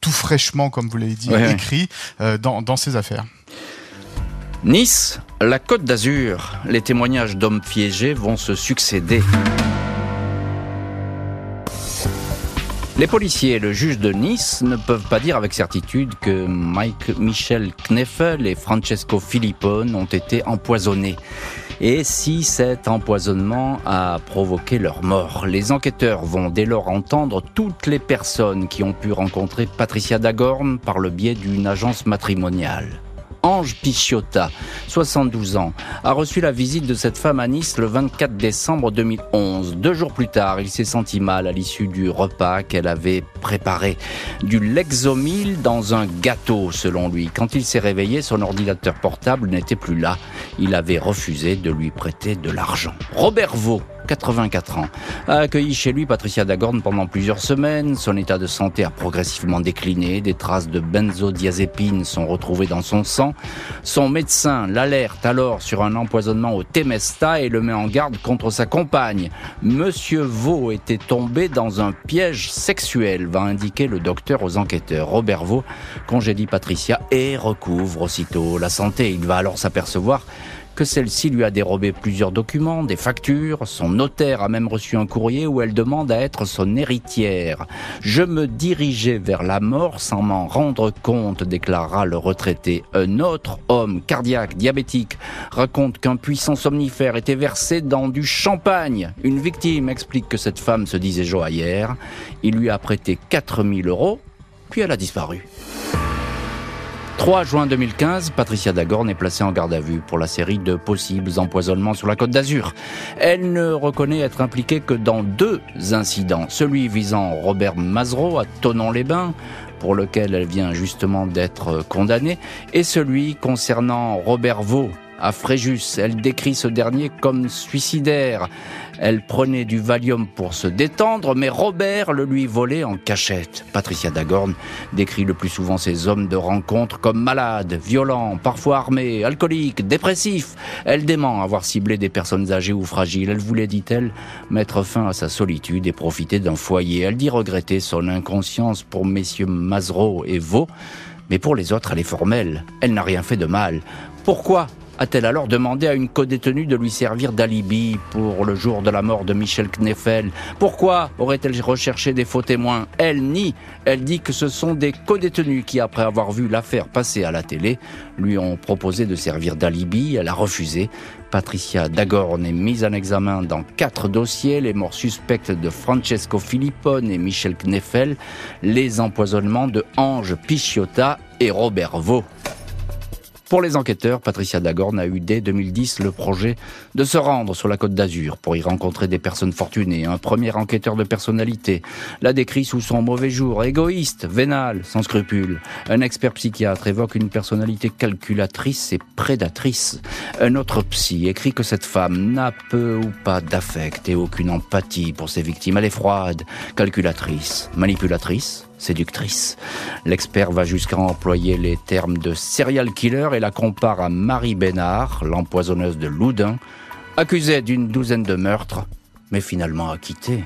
tout 0.00 0.10
fraîchement, 0.10 0.70
comme 0.70 0.88
vous 0.88 0.96
l'avez 0.96 1.14
dit, 1.14 1.30
écrit 1.50 1.88
dans, 2.40 2.62
dans 2.62 2.76
ses 2.76 2.96
affaires. 2.96 3.24
Nice, 4.64 5.20
la 5.40 5.58
Côte 5.58 5.84
d'Azur, 5.84 6.56
les 6.66 6.80
témoignages 6.80 7.36
d'hommes 7.36 7.60
piégés 7.60 8.14
vont 8.14 8.36
se 8.36 8.54
succéder. 8.54 9.22
Les 12.98 13.06
policiers 13.06 13.56
et 13.56 13.58
le 13.58 13.72
juge 13.72 13.98
de 13.98 14.10
Nice 14.10 14.62
ne 14.62 14.76
peuvent 14.76 15.06
pas 15.08 15.20
dire 15.20 15.36
avec 15.36 15.52
certitude 15.52 16.14
que 16.20 16.46
Mike 16.46 17.18
Michel 17.18 17.72
Kneffel 17.74 18.46
et 18.46 18.54
Francesco 18.54 19.20
Filippone 19.20 19.94
ont 19.94 20.06
été 20.06 20.44
empoisonnés. 20.46 21.16
Et 21.82 22.04
si 22.04 22.42
cet 22.42 22.88
empoisonnement 22.88 23.78
a 23.84 24.18
provoqué 24.24 24.78
leur 24.78 25.02
mort, 25.02 25.46
les 25.46 25.72
enquêteurs 25.72 26.24
vont 26.24 26.48
dès 26.48 26.64
lors 26.64 26.88
entendre 26.88 27.42
toutes 27.54 27.86
les 27.86 27.98
personnes 27.98 28.66
qui 28.66 28.82
ont 28.82 28.94
pu 28.94 29.12
rencontrer 29.12 29.66
Patricia 29.66 30.18
Dagorn 30.18 30.78
par 30.78 30.98
le 30.98 31.10
biais 31.10 31.34
d'une 31.34 31.66
agence 31.66 32.06
matrimoniale. 32.06 33.02
Ange 33.46 33.76
Pichiotta, 33.76 34.50
72 34.88 35.56
ans, 35.56 35.72
a 36.02 36.10
reçu 36.10 36.40
la 36.40 36.50
visite 36.50 36.84
de 36.84 36.94
cette 36.94 37.16
femme 37.16 37.38
à 37.38 37.46
Nice 37.46 37.78
le 37.78 37.86
24 37.86 38.36
décembre 38.36 38.90
2011. 38.90 39.76
Deux 39.76 39.94
jours 39.94 40.12
plus 40.12 40.26
tard, 40.26 40.60
il 40.60 40.68
s'est 40.68 40.82
senti 40.82 41.20
mal 41.20 41.46
à 41.46 41.52
l'issue 41.52 41.86
du 41.86 42.10
repas 42.10 42.64
qu'elle 42.64 42.88
avait 42.88 43.22
préparé. 43.40 43.98
Du 44.42 44.58
Lexomil 44.58 45.62
dans 45.62 45.94
un 45.94 46.06
gâteau, 46.06 46.72
selon 46.72 47.08
lui. 47.08 47.30
Quand 47.32 47.54
il 47.54 47.64
s'est 47.64 47.78
réveillé, 47.78 48.20
son 48.20 48.42
ordinateur 48.42 48.94
portable 48.94 49.48
n'était 49.48 49.76
plus 49.76 49.96
là. 49.96 50.18
Il 50.58 50.74
avait 50.74 50.98
refusé 50.98 51.54
de 51.54 51.70
lui 51.70 51.92
prêter 51.92 52.34
de 52.34 52.50
l'argent. 52.50 52.94
Robert 53.14 53.54
Vaux, 53.54 53.80
84 54.06 54.78
ans, 54.78 54.88
a 55.28 55.38
accueilli 55.38 55.74
chez 55.74 55.92
lui 55.92 56.06
Patricia 56.06 56.44
Dagorn 56.44 56.80
pendant 56.82 57.06
plusieurs 57.06 57.40
semaines. 57.40 57.96
Son 57.96 58.16
état 58.16 58.38
de 58.38 58.46
santé 58.46 58.84
a 58.84 58.90
progressivement 58.90 59.60
décliné. 59.60 60.20
Des 60.20 60.34
traces 60.34 60.68
de 60.68 60.80
benzodiazépine 60.80 62.04
sont 62.04 62.26
retrouvées 62.26 62.66
dans 62.66 62.82
son 62.82 63.04
sang. 63.04 63.34
Son 63.82 64.08
médecin 64.08 64.66
l'alerte 64.66 65.26
alors 65.26 65.62
sur 65.62 65.82
un 65.82 65.94
empoisonnement 65.96 66.54
au 66.54 66.62
Temesta 66.62 67.40
et 67.40 67.48
le 67.48 67.60
met 67.60 67.72
en 67.72 67.86
garde 67.86 68.16
contre 68.18 68.50
sa 68.50 68.66
compagne. 68.66 69.30
Monsieur 69.62 70.22
Vaux 70.22 70.70
était 70.70 70.98
tombé 70.98 71.48
dans 71.48 71.80
un 71.80 71.92
piège 71.92 72.50
sexuel, 72.50 73.26
va 73.26 73.40
indiquer 73.40 73.86
le 73.86 74.00
docteur 74.00 74.42
aux 74.42 74.56
enquêteurs. 74.56 75.08
Robert 75.08 75.44
Vaux 75.44 75.64
congédie 76.06 76.46
Patricia 76.46 77.00
et 77.10 77.36
recouvre 77.36 78.02
aussitôt 78.02 78.58
la 78.58 78.68
santé. 78.68 79.10
Il 79.10 79.26
va 79.26 79.36
alors 79.36 79.58
s'apercevoir 79.58 80.22
que 80.76 80.84
celle-ci 80.84 81.30
lui 81.30 81.42
a 81.42 81.50
dérobé 81.50 81.90
plusieurs 81.92 82.30
documents, 82.30 82.84
des 82.84 82.96
factures, 82.96 83.66
son 83.66 83.88
notaire 83.88 84.42
a 84.42 84.48
même 84.48 84.68
reçu 84.68 84.96
un 84.96 85.06
courrier 85.06 85.46
où 85.46 85.62
elle 85.62 85.72
demande 85.72 86.12
à 86.12 86.20
être 86.20 86.44
son 86.44 86.76
héritière. 86.76 87.66
Je 88.02 88.22
me 88.22 88.46
dirigeais 88.46 89.16
vers 89.16 89.42
la 89.42 89.58
mort 89.58 90.00
sans 90.00 90.20
m'en 90.20 90.46
rendre 90.46 90.92
compte, 91.02 91.42
déclara 91.42 92.04
le 92.04 92.18
retraité. 92.18 92.84
Un 92.92 93.20
autre 93.20 93.58
homme 93.68 94.02
cardiaque, 94.02 94.56
diabétique, 94.56 95.18
raconte 95.50 95.98
qu'un 95.98 96.16
puissant 96.16 96.56
somnifère 96.56 97.16
était 97.16 97.34
versé 97.34 97.80
dans 97.80 98.08
du 98.08 98.22
champagne. 98.22 99.14
Une 99.24 99.40
victime 99.40 99.88
explique 99.88 100.28
que 100.28 100.36
cette 100.36 100.58
femme 100.58 100.86
se 100.86 100.98
disait 100.98 101.24
joaillère. 101.24 101.96
Il 102.42 102.54
lui 102.54 102.68
a 102.68 102.78
prêté 102.78 103.18
4000 103.30 103.88
euros, 103.88 104.20
puis 104.68 104.82
elle 104.82 104.92
a 104.92 104.98
disparu. 104.98 105.46
3 107.18 107.44
juin 107.44 107.66
2015, 107.66 108.30
Patricia 108.30 108.72
Dagorn 108.72 109.08
est 109.08 109.14
placée 109.14 109.42
en 109.42 109.50
garde 109.50 109.72
à 109.72 109.80
vue 109.80 110.00
pour 110.00 110.18
la 110.18 110.26
série 110.26 110.58
de 110.58 110.76
possibles 110.76 111.38
empoisonnements 111.38 111.94
sur 111.94 112.06
la 112.06 112.14
côte 112.14 112.30
d'Azur. 112.30 112.74
Elle 113.18 113.52
ne 113.52 113.72
reconnaît 113.72 114.20
être 114.20 114.40
impliquée 114.40 114.80
que 114.80 114.94
dans 114.94 115.22
deux 115.22 115.60
incidents. 115.92 116.46
Celui 116.48 116.88
visant 116.88 117.34
Robert 117.34 117.76
Mazereau 117.76 118.38
à 118.38 118.44
Tonon-les-Bains, 118.60 119.34
pour 119.78 119.94
lequel 119.94 120.34
elle 120.34 120.46
vient 120.46 120.72
justement 120.72 121.26
d'être 121.26 121.84
condamnée, 121.88 122.38
et 122.72 122.82
celui 122.82 123.34
concernant 123.34 124.16
Robert 124.16 124.62
Vaux, 124.62 124.90
à 125.20 125.32
Fréjus. 125.32 125.98
Elle 125.98 126.16
décrit 126.16 126.54
ce 126.54 126.68
dernier 126.68 127.10
comme 127.20 127.48
suicidaire. 127.48 128.48
Elle 128.98 129.24
prenait 129.26 129.64
du 129.64 129.78
Valium 129.78 130.26
pour 130.26 130.54
se 130.54 130.66
détendre, 130.66 131.34
mais 131.34 131.48
Robert 131.48 132.12
le 132.12 132.24
lui 132.24 132.46
volait 132.46 132.84
en 132.84 132.96
cachette. 132.96 133.64
Patricia 133.72 134.10
Dagorn 134.10 134.54
décrit 134.94 135.24
le 135.24 135.34
plus 135.34 135.50
souvent 135.50 135.76
ces 135.76 136.08
hommes 136.08 136.28
de 136.28 136.36
rencontre 136.36 136.98
comme 136.98 137.22
malades, 137.22 137.74
violents, 137.74 138.38
parfois 138.42 138.78
armés, 138.78 139.24
alcooliques, 139.24 139.86
dépressifs. 139.86 140.54
Elle 140.84 141.04
dément 141.04 141.42
avoir 141.42 141.64
ciblé 141.64 141.98
des 141.98 142.08
personnes 142.08 142.52
âgées 142.52 142.72
ou 142.72 142.84
fragiles. 142.84 143.28
Elle 143.28 143.38
voulait, 143.38 143.66
dit-elle, 143.66 144.12
mettre 144.50 144.82
fin 144.82 145.08
à 145.08 145.12
sa 145.12 145.28
solitude 145.28 145.86
et 145.86 145.92
profiter 145.92 146.40
d'un 146.40 146.56
foyer. 146.56 147.02
Elle 147.02 147.16
dit 147.16 147.30
regretter 147.30 147.80
son 147.80 148.08
inconscience 148.08 148.82
pour 148.82 149.04
messieurs 149.04 149.46
Mazereau 149.46 150.24
et 150.24 150.38
Vaux, 150.38 150.68
mais 151.28 151.38
pour 151.38 151.54
les 151.54 151.72
autres, 151.72 151.92
elle 151.92 151.98
est 151.98 152.02
formelle. 152.02 152.64
Elle 152.80 152.94
n'a 152.94 153.02
rien 153.02 153.22
fait 153.22 153.36
de 153.36 153.46
mal. 153.46 153.80
Pourquoi 154.24 154.68
a-t-elle 154.98 155.26
alors 155.26 155.46
demandé 155.46 155.86
à 155.86 155.94
une 155.94 156.08
codétenue 156.08 156.66
de 156.66 156.76
lui 156.76 156.90
servir 156.90 157.32
d'alibi 157.32 157.98
pour 158.10 158.44
le 158.44 158.54
jour 158.54 158.82
de 158.82 158.90
la 158.90 159.02
mort 159.02 159.24
de 159.24 159.34
Michel 159.34 159.68
Kneffel 159.68 160.30
Pourquoi 160.58 161.10
aurait-elle 161.18 161.60
recherché 161.60 162.12
des 162.12 162.24
faux 162.24 162.42
témoins? 162.42 162.86
Elle 162.98 163.22
nie. 163.22 163.54
Elle 163.84 164.04
dit 164.04 164.20
que 164.20 164.32
ce 164.32 164.48
sont 164.48 164.74
des 164.74 164.92
codétenus 164.92 165.64
qui, 165.66 165.80
après 165.80 166.02
avoir 166.02 166.32
vu 166.32 166.48
l'affaire 166.48 166.88
passer 166.88 167.24
à 167.24 167.30
la 167.30 167.42
télé, 167.42 167.78
lui 168.18 168.38
ont 168.38 168.56
proposé 168.56 169.06
de 169.06 169.14
servir 169.14 169.56
d'alibi. 169.56 170.16
Elle 170.16 170.28
a 170.28 170.34
refusé. 170.34 170.88
Patricia 171.30 171.88
Dagorn 171.88 172.46
est 172.46 172.52
mise 172.52 172.84
en 172.84 172.92
examen 172.92 173.42
dans 173.42 173.64
quatre 173.76 174.08
dossiers, 174.08 174.60
les 174.60 174.72
morts 174.72 174.94
suspectes 174.94 175.50
de 175.50 175.70
Francesco 175.70 176.38
Filippone 176.38 177.10
et 177.10 177.18
Michel 177.18 177.56
Kneffel, 177.56 178.16
les 178.62 179.00
empoisonnements 179.00 179.68
de 179.68 179.84
Ange 179.96 180.36
Pichiotta 180.36 181.18
et 181.40 181.50
Robert 181.50 181.98
Vaux. 181.98 182.24
Pour 183.48 183.62
les 183.62 183.76
enquêteurs, 183.76 184.20
Patricia 184.20 184.58
Dagorn 184.58 184.98
a 184.98 185.06
eu 185.06 185.20
dès 185.20 185.40
2010 185.40 186.00
le 186.00 186.10
projet 186.10 186.56
de 186.96 187.04
se 187.04 187.16
rendre 187.16 187.54
sur 187.54 187.68
la 187.68 187.76
côte 187.76 187.94
d'Azur 187.94 188.38
pour 188.38 188.56
y 188.56 188.60
rencontrer 188.60 189.06
des 189.06 189.20
personnes 189.20 189.52
fortunées. 189.52 190.04
Un 190.04 190.18
premier 190.18 190.50
enquêteur 190.50 190.96
de 190.96 191.04
personnalité 191.04 191.80
l'a 192.22 192.32
décrit 192.32 192.64
sous 192.64 192.80
son 192.80 193.02
mauvais 193.02 193.30
jour, 193.30 193.62
égoïste, 193.62 194.26
vénal, 194.26 194.80
sans 194.84 195.04
scrupules. 195.04 195.60
Un 195.88 196.00
expert 196.00 196.32
psychiatre 196.32 196.88
évoque 196.88 197.14
une 197.14 197.28
personnalité 197.28 197.88
calculatrice 197.88 198.92
et 198.92 198.98
prédatrice. 199.14 200.00
Un 200.40 200.56
autre 200.56 200.82
psy 200.82 201.28
écrit 201.28 201.52
que 201.52 201.62
cette 201.62 201.84
femme 201.84 202.32
n'a 202.32 202.52
peu 202.68 202.96
ou 202.96 203.12
pas 203.22 203.40
d'affect 203.40 204.08
et 204.08 204.16
aucune 204.16 204.50
empathie 204.50 205.12
pour 205.12 205.30
ses 205.30 205.42
victimes. 205.42 205.76
Elle 205.76 205.84
est 205.84 205.90
froide, 205.90 206.42
calculatrice, 206.74 207.70
manipulatrice, 207.76 208.65
séductrice. 208.78 209.56
L'expert 210.04 210.52
va 210.52 210.64
jusqu'à 210.64 210.98
employer 210.98 211.56
les 211.56 211.76
termes 211.86 212.18
de 212.18 212.34
serial 212.34 212.92
killer 212.92 213.30
et 213.34 213.40
la 213.40 213.50
compare 213.50 214.00
à 214.00 214.08
Marie 214.08 214.54
Bénard, 214.54 215.24
l'empoisonneuse 215.24 215.98
de 215.98 216.06
Loudun, 216.06 216.58
accusée 217.16 217.62
d'une 217.62 217.88
douzaine 217.88 218.22
de 218.22 218.36
meurtres, 218.36 218.86
mais 219.30 219.40
finalement 219.40 219.90
acquittée. 219.90 220.44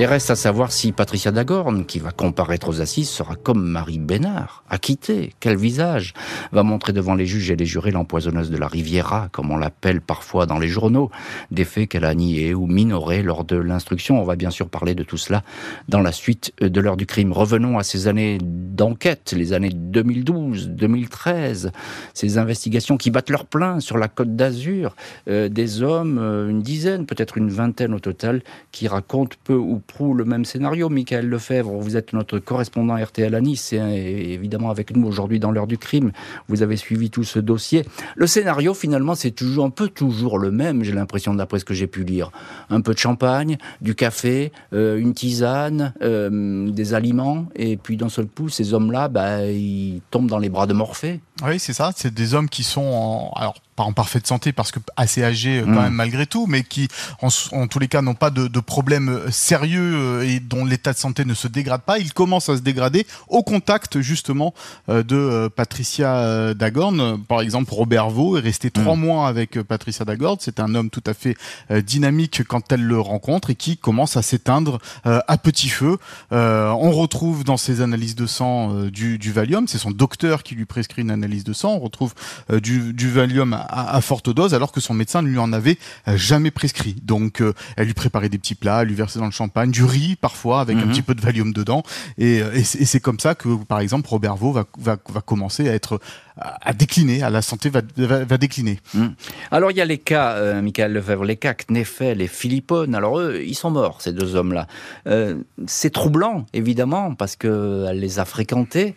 Et 0.00 0.06
reste 0.06 0.30
à 0.30 0.36
savoir 0.36 0.70
si 0.70 0.92
Patricia 0.92 1.32
Dagorn, 1.32 1.84
qui 1.84 1.98
va 1.98 2.12
comparaître 2.12 2.68
aux 2.68 2.80
assises, 2.80 3.08
sera 3.08 3.34
comme 3.34 3.66
Marie 3.66 3.98
Bénard, 3.98 4.62
acquittée. 4.70 5.32
Quel 5.40 5.56
visage 5.56 6.14
va 6.52 6.62
montrer 6.62 6.92
devant 6.92 7.16
les 7.16 7.26
juges 7.26 7.50
et 7.50 7.56
les 7.56 7.66
jurés 7.66 7.90
l'empoisonneuse 7.90 8.48
de 8.48 8.56
la 8.56 8.68
Riviera, 8.68 9.28
comme 9.32 9.50
on 9.50 9.56
l'appelle 9.56 10.00
parfois 10.00 10.46
dans 10.46 10.60
les 10.60 10.68
journaux, 10.68 11.10
des 11.50 11.64
faits 11.64 11.88
qu'elle 11.88 12.04
a 12.04 12.14
niés 12.14 12.54
ou 12.54 12.68
minorés 12.68 13.24
lors 13.24 13.44
de 13.44 13.56
l'instruction. 13.56 14.20
On 14.20 14.24
va 14.24 14.36
bien 14.36 14.50
sûr 14.50 14.68
parler 14.68 14.94
de 14.94 15.02
tout 15.02 15.16
cela 15.16 15.42
dans 15.88 16.00
la 16.00 16.12
suite 16.12 16.52
de 16.60 16.80
l'heure 16.80 16.96
du 16.96 17.06
crime. 17.06 17.32
Revenons 17.32 17.76
à 17.76 17.82
ces 17.82 18.06
années 18.06 18.38
d'enquête, 18.40 19.34
les 19.36 19.52
années 19.52 19.72
2012, 19.74 20.68
2013, 20.68 21.72
ces 22.14 22.38
investigations 22.38 22.98
qui 22.98 23.10
battent 23.10 23.30
leur 23.30 23.46
plein 23.46 23.80
sur 23.80 23.98
la 23.98 24.06
Côte 24.06 24.36
d'Azur, 24.36 24.94
euh, 25.28 25.48
des 25.48 25.82
hommes, 25.82 26.18
euh, 26.20 26.48
une 26.48 26.62
dizaine, 26.62 27.04
peut-être 27.04 27.36
une 27.36 27.48
vingtaine 27.48 27.94
au 27.94 27.98
total, 27.98 28.42
qui 28.70 28.86
racontent 28.86 29.36
peu 29.42 29.54
ou 29.54 29.82
le 30.14 30.24
même 30.24 30.44
scénario. 30.44 30.88
Michael 30.88 31.28
Lefebvre, 31.28 31.72
vous 31.72 31.96
êtes 31.96 32.12
notre 32.12 32.38
correspondant 32.38 32.96
RTL 32.96 33.34
à 33.34 33.40
Nice 33.40 33.72
et 33.72 34.32
évidemment 34.32 34.70
avec 34.70 34.94
nous 34.94 35.06
aujourd'hui 35.06 35.40
dans 35.40 35.50
l'heure 35.50 35.66
du 35.66 35.78
crime. 35.78 36.12
Vous 36.48 36.62
avez 36.62 36.76
suivi 36.76 37.10
tout 37.10 37.24
ce 37.24 37.38
dossier. 37.38 37.84
Le 38.14 38.26
scénario, 38.26 38.74
finalement, 38.74 39.14
c'est 39.14 39.30
toujours 39.32 39.64
un 39.64 39.70
peu 39.70 39.88
toujours 39.88 40.38
le 40.38 40.50
même, 40.50 40.84
j'ai 40.84 40.92
l'impression, 40.92 41.34
d'après 41.34 41.58
ce 41.58 41.64
que 41.64 41.74
j'ai 41.74 41.86
pu 41.86 42.04
lire. 42.04 42.30
Un 42.70 42.80
peu 42.80 42.94
de 42.94 42.98
champagne, 42.98 43.58
du 43.80 43.94
café, 43.94 44.52
euh, 44.72 44.98
une 44.98 45.14
tisane, 45.14 45.92
euh, 46.02 46.70
des 46.70 46.94
aliments, 46.94 47.46
et 47.56 47.76
puis 47.76 47.96
d'un 47.96 48.08
seul 48.08 48.26
coup, 48.26 48.48
ces 48.48 48.74
hommes-là, 48.74 49.08
bah, 49.08 49.46
ils 49.46 50.00
tombent 50.10 50.28
dans 50.28 50.38
les 50.38 50.48
bras 50.48 50.66
de 50.66 50.74
Morphée. 50.74 51.20
Oui, 51.44 51.58
c'est 51.58 51.72
ça. 51.72 51.90
C'est 51.96 52.14
des 52.14 52.34
hommes 52.34 52.48
qui 52.48 52.62
sont 52.62 52.82
en, 52.82 53.32
alors 53.36 53.56
pas 53.78 53.84
en 53.84 53.92
parfaite 53.92 54.26
santé 54.26 54.50
parce 54.50 54.72
que 54.72 54.80
assez 54.96 55.22
âgés 55.22 55.60
euh, 55.60 55.64
quand 55.64 55.70
mm. 55.70 55.82
même 55.82 55.92
malgré 55.92 56.26
tout, 56.26 56.46
mais 56.48 56.64
qui 56.64 56.88
en, 57.22 57.68
tous 57.68 57.78
les 57.78 57.86
cas 57.86 58.02
n'ont 58.02 58.16
pas 58.16 58.30
de, 58.30 58.48
de 58.48 58.60
problèmes 58.60 59.08
euh, 59.08 59.30
sérieux 59.30 59.94
euh, 59.94 60.28
et 60.28 60.40
dont 60.40 60.64
l'état 60.64 60.92
de 60.92 60.98
santé 60.98 61.24
ne 61.24 61.32
se 61.32 61.46
dégrade 61.46 61.82
pas. 61.82 62.00
Ils 62.00 62.12
commencent 62.12 62.48
à 62.48 62.56
se 62.56 62.62
dégrader 62.62 63.06
au 63.28 63.44
contact 63.44 64.00
justement 64.00 64.52
de 64.88 65.48
Patricia 65.54 66.54
Dagorn. 66.54 67.22
Par 67.22 67.40
exemple, 67.40 67.72
Robert 67.72 68.10
Vaux 68.10 68.36
est 68.36 68.40
resté 68.40 68.70
trois 68.72 68.96
mm. 68.96 69.00
mois 69.00 69.28
avec 69.28 69.62
Patricia 69.62 70.04
Dagorn. 70.04 70.38
C'est 70.40 70.58
un 70.58 70.74
homme 70.74 70.90
tout 70.90 71.04
à 71.06 71.14
fait 71.14 71.36
dynamique 71.70 72.42
quand 72.48 72.72
elle 72.72 72.82
le 72.82 72.98
rencontre 72.98 73.50
et 73.50 73.54
qui 73.54 73.76
commence 73.76 74.16
à 74.16 74.22
s'éteindre 74.22 74.78
à 75.04 75.38
petit 75.38 75.68
feu. 75.68 75.98
on 76.30 76.90
retrouve 76.90 77.44
dans 77.44 77.56
ses 77.56 77.80
analyses 77.80 78.16
de 78.16 78.26
sang 78.26 78.86
du, 78.86 79.18
du 79.18 79.30
Valium. 79.32 79.68
C'est 79.68 79.78
son 79.78 79.92
docteur 79.92 80.42
qui 80.42 80.54
lui 80.54 80.64
prescrit 80.64 81.02
une 81.02 81.10
analyse 81.10 81.44
de 81.44 81.52
sang. 81.52 81.74
On 81.74 81.80
retrouve 81.80 82.14
du, 82.50 82.92
du 82.92 83.10
Valium 83.10 83.58
à, 83.68 84.00
forte 84.00 84.30
dose, 84.30 84.54
alors 84.54 84.72
que 84.72 84.80
son 84.80 84.94
médecin 84.94 85.22
ne 85.22 85.28
lui 85.28 85.38
en 85.38 85.52
avait 85.52 85.78
euh, 86.06 86.16
jamais 86.16 86.50
prescrit. 86.50 86.96
Donc, 87.02 87.40
euh, 87.40 87.52
elle 87.76 87.86
lui 87.86 87.94
préparait 87.94 88.28
des 88.28 88.38
petits 88.38 88.54
plats, 88.54 88.82
elle 88.82 88.88
lui 88.88 88.94
versait 88.94 89.18
dans 89.18 89.26
le 89.26 89.30
champagne, 89.30 89.70
du 89.70 89.84
riz 89.84 90.16
parfois 90.16 90.60
avec 90.60 90.76
un 90.76 90.86
mhm. 90.86 90.90
petit 90.90 91.02
peu 91.02 91.14
de 91.14 91.20
Valium 91.20 91.52
dedans. 91.52 91.82
Et, 92.16 92.40
euh, 92.42 92.52
et 92.54 92.62
c'est 92.64 93.00
comme 93.00 93.20
ça 93.20 93.34
que, 93.34 93.62
par 93.64 93.80
exemple, 93.80 94.08
Robert 94.08 94.36
Vaux 94.36 94.52
va, 94.52 94.64
va, 94.78 94.96
va 95.08 95.20
commencer 95.20 95.68
à 95.68 95.74
être 95.74 96.00
à 96.40 96.72
décliner, 96.72 97.22
à 97.22 97.30
la 97.30 97.42
santé 97.42 97.70
va, 97.70 97.80
va, 97.96 98.38
décliner. 98.38 98.78
Mhm. 98.94 99.14
Alors 99.50 99.70
il 99.70 99.76
y 99.76 99.80
a 99.80 99.84
les 99.84 99.98
cas, 99.98 100.34
euh, 100.34 100.62
Michael 100.62 100.92
Lefebvre, 100.92 101.24
les 101.24 101.36
cas 101.36 101.54
Kneffel 101.54 102.20
et 102.20 102.28
Philippone. 102.28 102.94
Alors 102.94 103.18
eux, 103.18 103.42
ils 103.44 103.54
sont 103.54 103.70
morts, 103.70 104.00
ces 104.00 104.12
deux 104.12 104.34
hommes-là. 104.34 104.66
Euh, 105.06 105.36
c'est 105.66 105.90
troublant, 105.90 106.46
évidemment, 106.52 107.14
parce 107.14 107.36
qu'elle 107.36 107.98
les 107.98 108.18
a 108.18 108.24
fréquentés. 108.24 108.94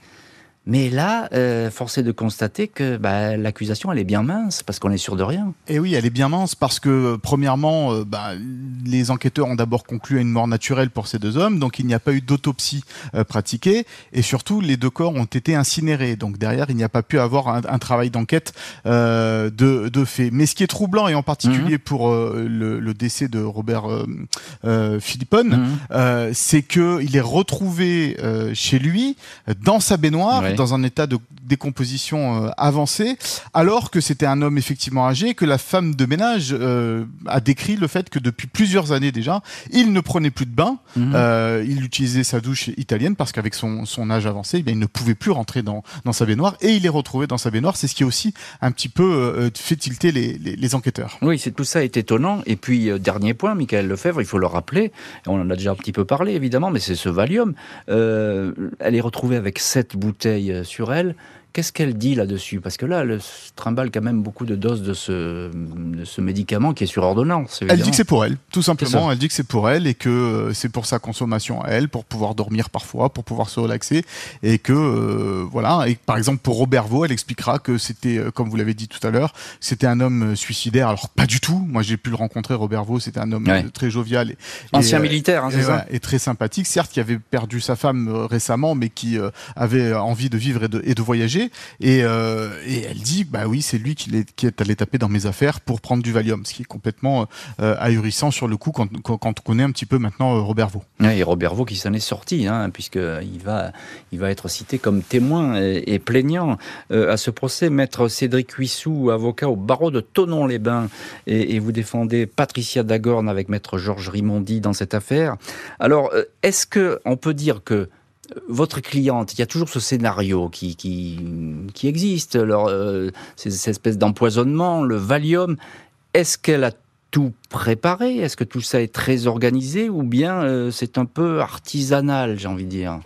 Mais 0.67 0.91
là, 0.91 1.28
euh, 1.34 1.71
force 1.71 1.97
est 1.97 2.04
de 2.04 2.12
constater 2.12 2.67
que 2.67 2.97
bah, 2.97 3.36
l'accusation, 3.36 3.91
elle 3.91 3.97
est 3.97 4.04
bien 4.04 4.21
mince, 4.21 4.62
parce 4.62 4.78
qu'on 4.78 4.91
est 4.91 4.97
sûr 4.97 5.15
de 5.15 5.24
rien. 5.24 5.54
Et 5.67 5.80
oui, 5.80 5.95
elle 5.95 6.06
est 6.06 6.12
bien 6.12 6.30
mince, 6.30 6.54
parce 6.54 6.80
que, 6.80 7.15
premièrement, 7.15 7.93
euh, 7.93 8.04
bah, 8.06 8.34
les 8.86 9.10
enquêteurs 9.10 9.47
ont 9.47 9.56
d'abord 9.56 9.84
conclu 9.84 10.19
à 10.19 10.21
une 10.21 10.30
mort 10.30 10.47
naturelle 10.47 10.91
pour 10.91 11.08
ces 11.08 11.17
deux 11.17 11.38
hommes, 11.38 11.58
donc 11.58 11.80
il 11.80 11.88
n'y 11.88 11.95
a 11.95 12.00
pas 12.00 12.13
eu 12.13 12.21
d'autopsie 12.21 12.84
euh, 13.15 13.24
pratiquée, 13.24 13.88
et 14.13 14.21
surtout, 14.21 14.62
les 14.62 14.78
deux 14.78 14.91
corps 14.91 15.15
ont 15.15 15.26
été 15.26 15.56
incinérés. 15.56 16.15
Donc 16.15 16.38
derrière, 16.38 16.67
il 16.69 16.76
n'y 16.76 16.84
a 16.84 16.89
pas 16.89 17.02
pu 17.02 17.19
avoir 17.19 17.47
un, 17.47 17.62
un 17.67 17.80
travail 17.80 18.12
d'enquête 18.12 18.54
euh, 18.86 19.50
de, 19.50 19.89
de, 19.89 20.06
fait. 20.06 20.30
Mais 20.32 20.45
ce 20.45 20.54
qui 20.54 20.63
est 20.63 20.67
troublant, 20.67 21.08
et 21.08 21.15
en 21.15 21.24
particulier 21.24 21.74
mhm. 21.74 21.80
pour 21.80 22.10
euh, 22.10 22.45
le, 22.47 22.80
le, 22.80 22.93
décès 22.93 23.28
de 23.28 23.41
Robert 23.41 23.86
Philippone, 25.00 25.78
mhm. 25.89 26.34
c'est 26.34 26.62
qu'il 26.62 27.15
est 27.15 27.21
retrouvé 27.21 28.15
chez 28.54 28.78
lui, 28.78 29.15
dans 29.63 29.80
sa 29.80 29.97
baignoire, 29.97 30.43
dans 30.55 30.73
un 30.73 30.83
état 30.83 31.07
de 31.07 31.17
décomposition 31.51 32.45
euh, 32.45 32.49
avancée, 32.57 33.17
alors 33.53 33.91
que 33.91 33.99
c'était 33.99 34.25
un 34.25 34.41
homme 34.41 34.57
effectivement 34.57 35.05
âgé, 35.05 35.33
que 35.33 35.45
la 35.45 35.57
femme 35.57 35.95
de 35.95 36.05
ménage 36.05 36.55
euh, 36.57 37.03
a 37.25 37.41
décrit 37.41 37.75
le 37.75 37.87
fait 37.87 38.09
que 38.09 38.19
depuis 38.19 38.47
plusieurs 38.47 38.93
années 38.93 39.11
déjà, 39.11 39.41
il 39.71 39.91
ne 39.91 39.99
prenait 39.99 40.31
plus 40.31 40.45
de 40.45 40.55
bain, 40.55 40.77
mhm. 40.95 41.11
euh, 41.13 41.65
il 41.67 41.83
utilisait 41.83 42.23
sa 42.23 42.39
douche 42.39 42.69
italienne 42.77 43.15
parce 43.17 43.33
qu'avec 43.33 43.53
son, 43.53 43.85
son 43.85 44.09
âge 44.09 44.25
avancé, 44.25 44.59
eh 44.59 44.63
bien, 44.63 44.73
il 44.73 44.79
ne 44.79 44.85
pouvait 44.85 45.15
plus 45.15 45.31
rentrer 45.31 45.61
dans, 45.61 45.83
dans 46.05 46.13
sa 46.13 46.25
baignoire 46.25 46.55
et 46.61 46.69
il 46.69 46.85
est 46.85 46.89
retrouvé 46.89 47.27
dans 47.27 47.37
sa 47.37 47.51
baignoire. 47.51 47.75
C'est 47.75 47.87
ce 47.87 47.95
qui 47.95 48.03
a 48.03 48.05
aussi 48.05 48.33
un 48.61 48.71
petit 48.71 48.89
peu 48.89 49.51
fait 49.55 49.75
tilter 49.75 50.11
les, 50.11 50.37
les, 50.37 50.55
les 50.55 50.75
enquêteurs. 50.75 51.17
Oui, 51.21 51.37
c'est 51.37 51.51
tout 51.51 51.65
ça 51.65 51.83
est 51.83 51.97
étonnant. 51.97 52.41
Et 52.45 52.55
puis 52.55 52.89
dernier 52.99 53.33
point, 53.33 53.55
Michael 53.55 53.87
Lefebvre, 53.87 54.21
il 54.21 54.25
faut 54.25 54.37
le 54.37 54.47
rappeler, 54.47 54.91
on 55.27 55.41
en 55.41 55.49
a 55.49 55.55
déjà 55.55 55.71
un 55.71 55.75
petit 55.75 55.91
peu 55.91 56.05
parlé 56.05 56.33
évidemment, 56.33 56.71
mais 56.71 56.79
c'est 56.79 56.95
ce 56.95 57.09
Valium. 57.09 57.53
elle 57.87 58.95
est 58.95 59.01
retrouvée 59.01 59.35
avec 59.35 59.59
sept 59.59 59.97
bouteilles 59.97 60.40
sur 60.63 60.93
elle 60.93 61.15
Qu'est-ce 61.53 61.73
qu'elle 61.73 61.97
dit 61.97 62.15
là-dessus? 62.15 62.61
Parce 62.61 62.77
que 62.77 62.85
là, 62.85 63.01
elle 63.01 63.19
trimballe 63.57 63.91
quand 63.91 64.01
même 64.01 64.21
beaucoup 64.21 64.45
de 64.45 64.55
doses 64.55 64.83
de 64.83 64.93
ce, 64.93 65.51
ce 66.05 66.21
médicament 66.21 66.73
qui 66.73 66.85
est 66.85 66.87
sur 66.87 67.03
ordonnance. 67.03 67.59
Elle 67.67 67.81
dit 67.81 67.89
que 67.89 67.95
c'est 67.97 68.05
pour 68.05 68.23
elle, 68.23 68.37
tout 68.53 68.61
simplement. 68.61 69.11
Elle 69.11 69.17
dit 69.17 69.27
que 69.27 69.33
c'est 69.33 69.47
pour 69.47 69.69
elle 69.69 69.85
et 69.85 69.93
que 69.93 70.07
euh, 70.07 70.53
c'est 70.53 70.69
pour 70.69 70.85
sa 70.85 70.99
consommation 70.99 71.61
à 71.61 71.67
elle, 71.67 71.89
pour 71.89 72.05
pouvoir 72.05 72.35
dormir 72.35 72.69
parfois, 72.69 73.09
pour 73.09 73.25
pouvoir 73.25 73.49
se 73.49 73.59
relaxer. 73.59 74.05
Et 74.43 74.59
que, 74.59 74.71
euh, 74.71 75.45
voilà. 75.51 75.89
Et 75.89 75.95
par 75.95 76.17
exemple, 76.17 76.39
pour 76.39 76.55
Robert 76.55 76.87
Vaux, 76.87 77.03
elle 77.03 77.11
expliquera 77.11 77.59
que 77.59 77.77
c'était, 77.77 78.17
euh, 78.17 78.31
comme 78.31 78.49
vous 78.49 78.55
l'avez 78.55 78.73
dit 78.73 78.87
tout 78.87 79.05
à 79.05 79.11
l'heure, 79.11 79.33
c'était 79.59 79.87
un 79.87 79.99
homme 79.99 80.37
suicidaire. 80.37 80.87
Alors, 80.87 81.09
pas 81.09 81.25
du 81.25 81.41
tout. 81.41 81.65
Moi, 81.67 81.81
j'ai 81.81 81.97
pu 81.97 82.11
le 82.11 82.15
rencontrer, 82.15 82.53
Robert 82.53 82.85
Vaux. 82.85 83.01
C'était 83.01 83.19
un 83.19 83.31
homme 83.33 83.49
très 83.73 83.89
jovial. 83.89 84.31
Et, 84.31 84.37
Ancien 84.71 84.99
militaire, 84.99 85.43
hein, 85.43 85.49
c'est 85.51 85.63
ça? 85.63 85.85
Et 85.89 85.99
très 85.99 86.17
sympathique. 86.17 86.65
Certes, 86.65 86.91
qui 86.93 87.01
avait 87.01 87.19
perdu 87.19 87.59
sa 87.59 87.75
femme 87.75 88.07
récemment, 88.29 88.73
mais 88.73 88.87
qui 88.87 89.17
avait 89.57 89.93
envie 89.93 90.29
de 90.29 90.37
vivre 90.37 90.63
et 90.63 90.67
de, 90.69 90.81
et 90.85 90.95
de 90.95 91.01
voyager. 91.01 91.40
Et, 91.80 92.04
euh, 92.04 92.49
et, 92.65 92.82
elle 92.82 92.99
dit, 92.99 93.23
bah 93.23 93.47
oui, 93.47 93.62
c'est 93.62 93.77
lui 93.77 93.95
qui 93.95 94.15
est, 94.15 94.62
allé 94.62 94.75
taper 94.75 94.97
dans 94.97 95.10
mes 95.10 95.25
affaires 95.25 95.62
pour 95.62 95.82
prendre 95.82 96.04
du 96.04 96.12
Valium, 96.12 96.45
ce 96.45 96.54
qui 96.54 96.63
est 96.63 96.65
complètement 96.65 97.27
euh, 97.60 97.75
ahurissant 97.80 98.32
sur 98.32 98.47
le 98.47 98.58
coup 98.58 98.71
quand, 98.71 98.89
on 99.04 99.34
connaît 99.34 99.63
un 99.63 99.71
petit 99.71 99.86
peu 99.86 99.97
maintenant 99.97 100.36
euh, 100.36 100.41
Robert 100.41 100.69
Vaux. 100.69 100.84
et 101.01 101.23
Robert 101.23 101.56
Vaux 101.56 101.65
qui 101.65 101.75
s'en 101.75 101.93
est 101.93 101.99
sorti, 101.99 102.47
hein, 102.47 102.69
puisqu'il 102.69 103.39
va, 103.43 103.71
il 104.12 104.19
va 104.19 104.30
être 104.30 104.47
cité 104.47 104.77
comme 104.77 105.01
témoin 105.01 105.60
et, 105.62 105.99
plaignant 105.99 106.58
à 106.89 107.17
ce 107.17 107.32
procès. 107.32 107.69
Maître 107.69 108.08
Cédric 108.08 108.51
Huissou, 108.54 109.12
avocat 109.12 109.49
au 109.49 109.56
barreau 109.56 109.91
de 109.91 110.01
Tonon-les-Bains, 110.01 110.89
et, 111.27 111.56
et, 111.56 111.60
vous 111.60 111.71
défendez 111.71 112.25
Patricia 112.25 112.84
Dagorn 112.84 113.30
avec 113.30 113.49
Maître 113.49 113.77
Georges 113.77 114.10
Rimondi 114.10 114.62
dans 114.62 114.73
cette 114.73 114.93
affaire. 114.93 115.38
Alors, 115.80 116.12
est-ce 116.43 116.65
que 116.65 116.99
on 117.06 117.17
peut 117.17 117.34
dire 117.34 117.63
que 117.63 117.89
votre 118.48 118.82
cliente, 118.82 119.34
il 119.34 119.39
y 119.39 119.41
a 119.41 119.46
toujours 119.46 119.70
ce 119.70 119.80
scénario 119.80 120.50
qui, 120.50 120.76
qui, 120.76 121.88
existe, 121.88 122.36
alors, 122.36 122.67
euh, 122.67 123.10
ces, 123.36 123.70
espèces 123.70 123.98
d'empoisonnement, 123.98 124.84
le 124.84 124.96
Valium. 124.96 125.58
Est-ce 126.13 126.38
qu'elle 126.38 126.63
a 126.63 126.72
tout 127.12 127.34
préparé? 127.50 128.17
Est-ce 128.17 128.38
que 128.38 128.44
tout 128.44 128.62
ça 128.62 128.82
est 128.82 128.94
très 128.94 129.28
organisé 129.28 129.89
ou 129.89 130.04
bien 130.04 130.44
euh, 130.44 130.72
c'est 130.72 130.98
un 130.98 131.06
peu 131.06 131.41
artisanal, 131.41 132.39
j'ai 132.39 132.48
envie 132.48 132.65
de 132.65 132.70
dire? 132.70 133.00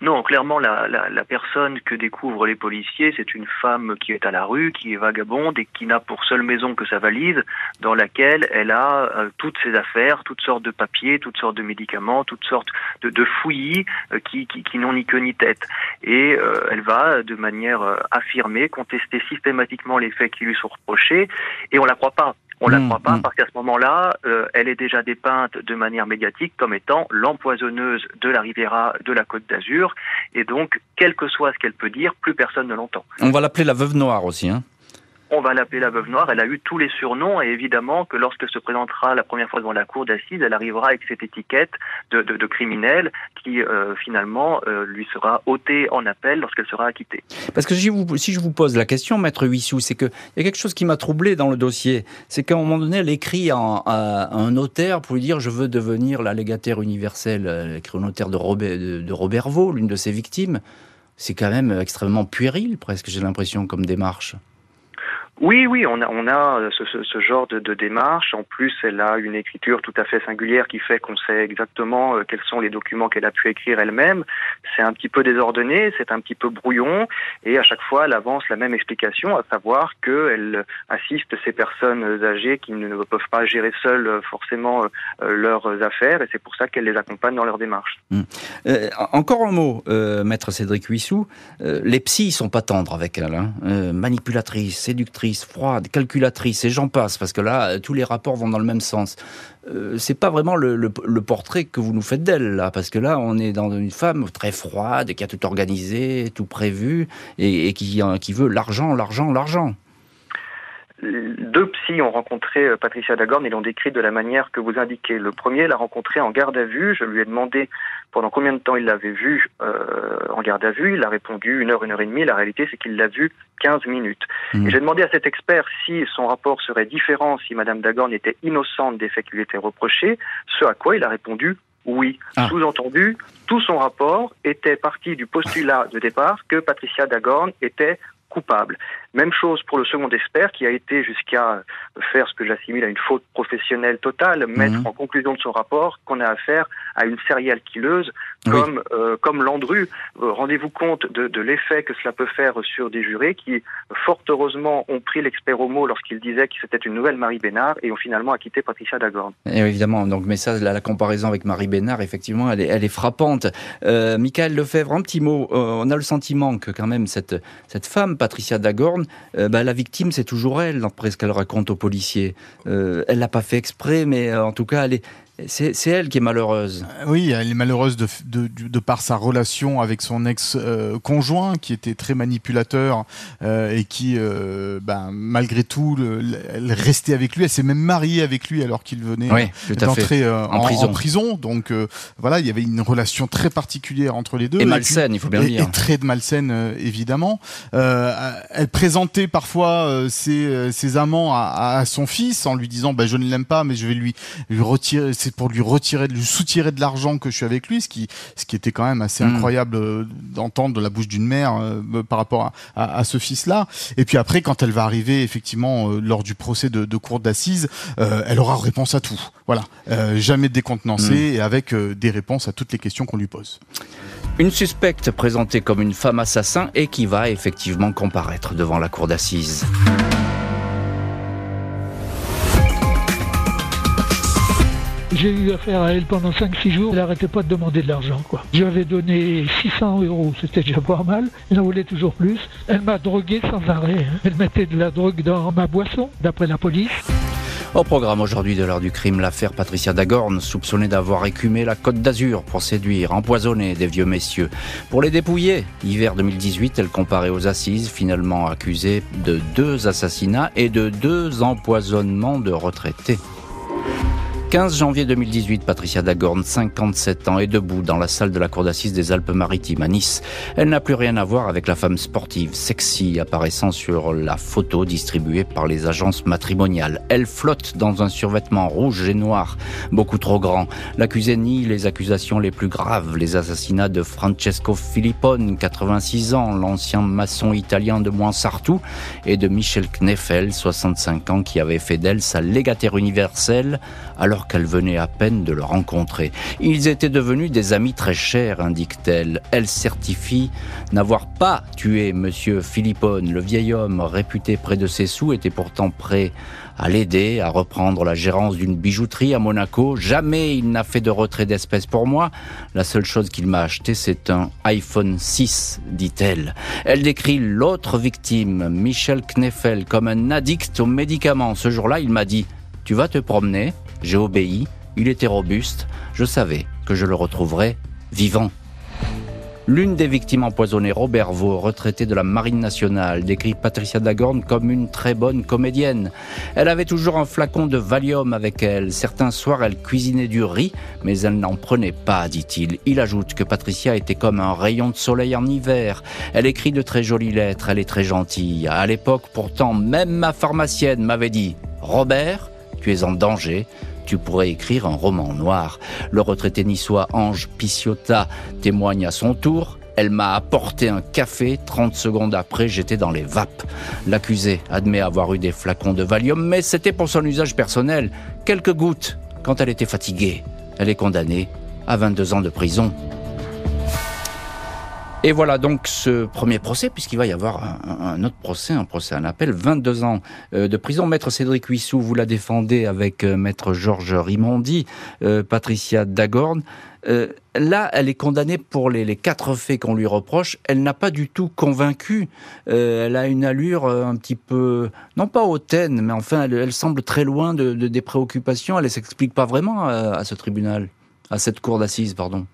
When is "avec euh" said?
382.84-383.34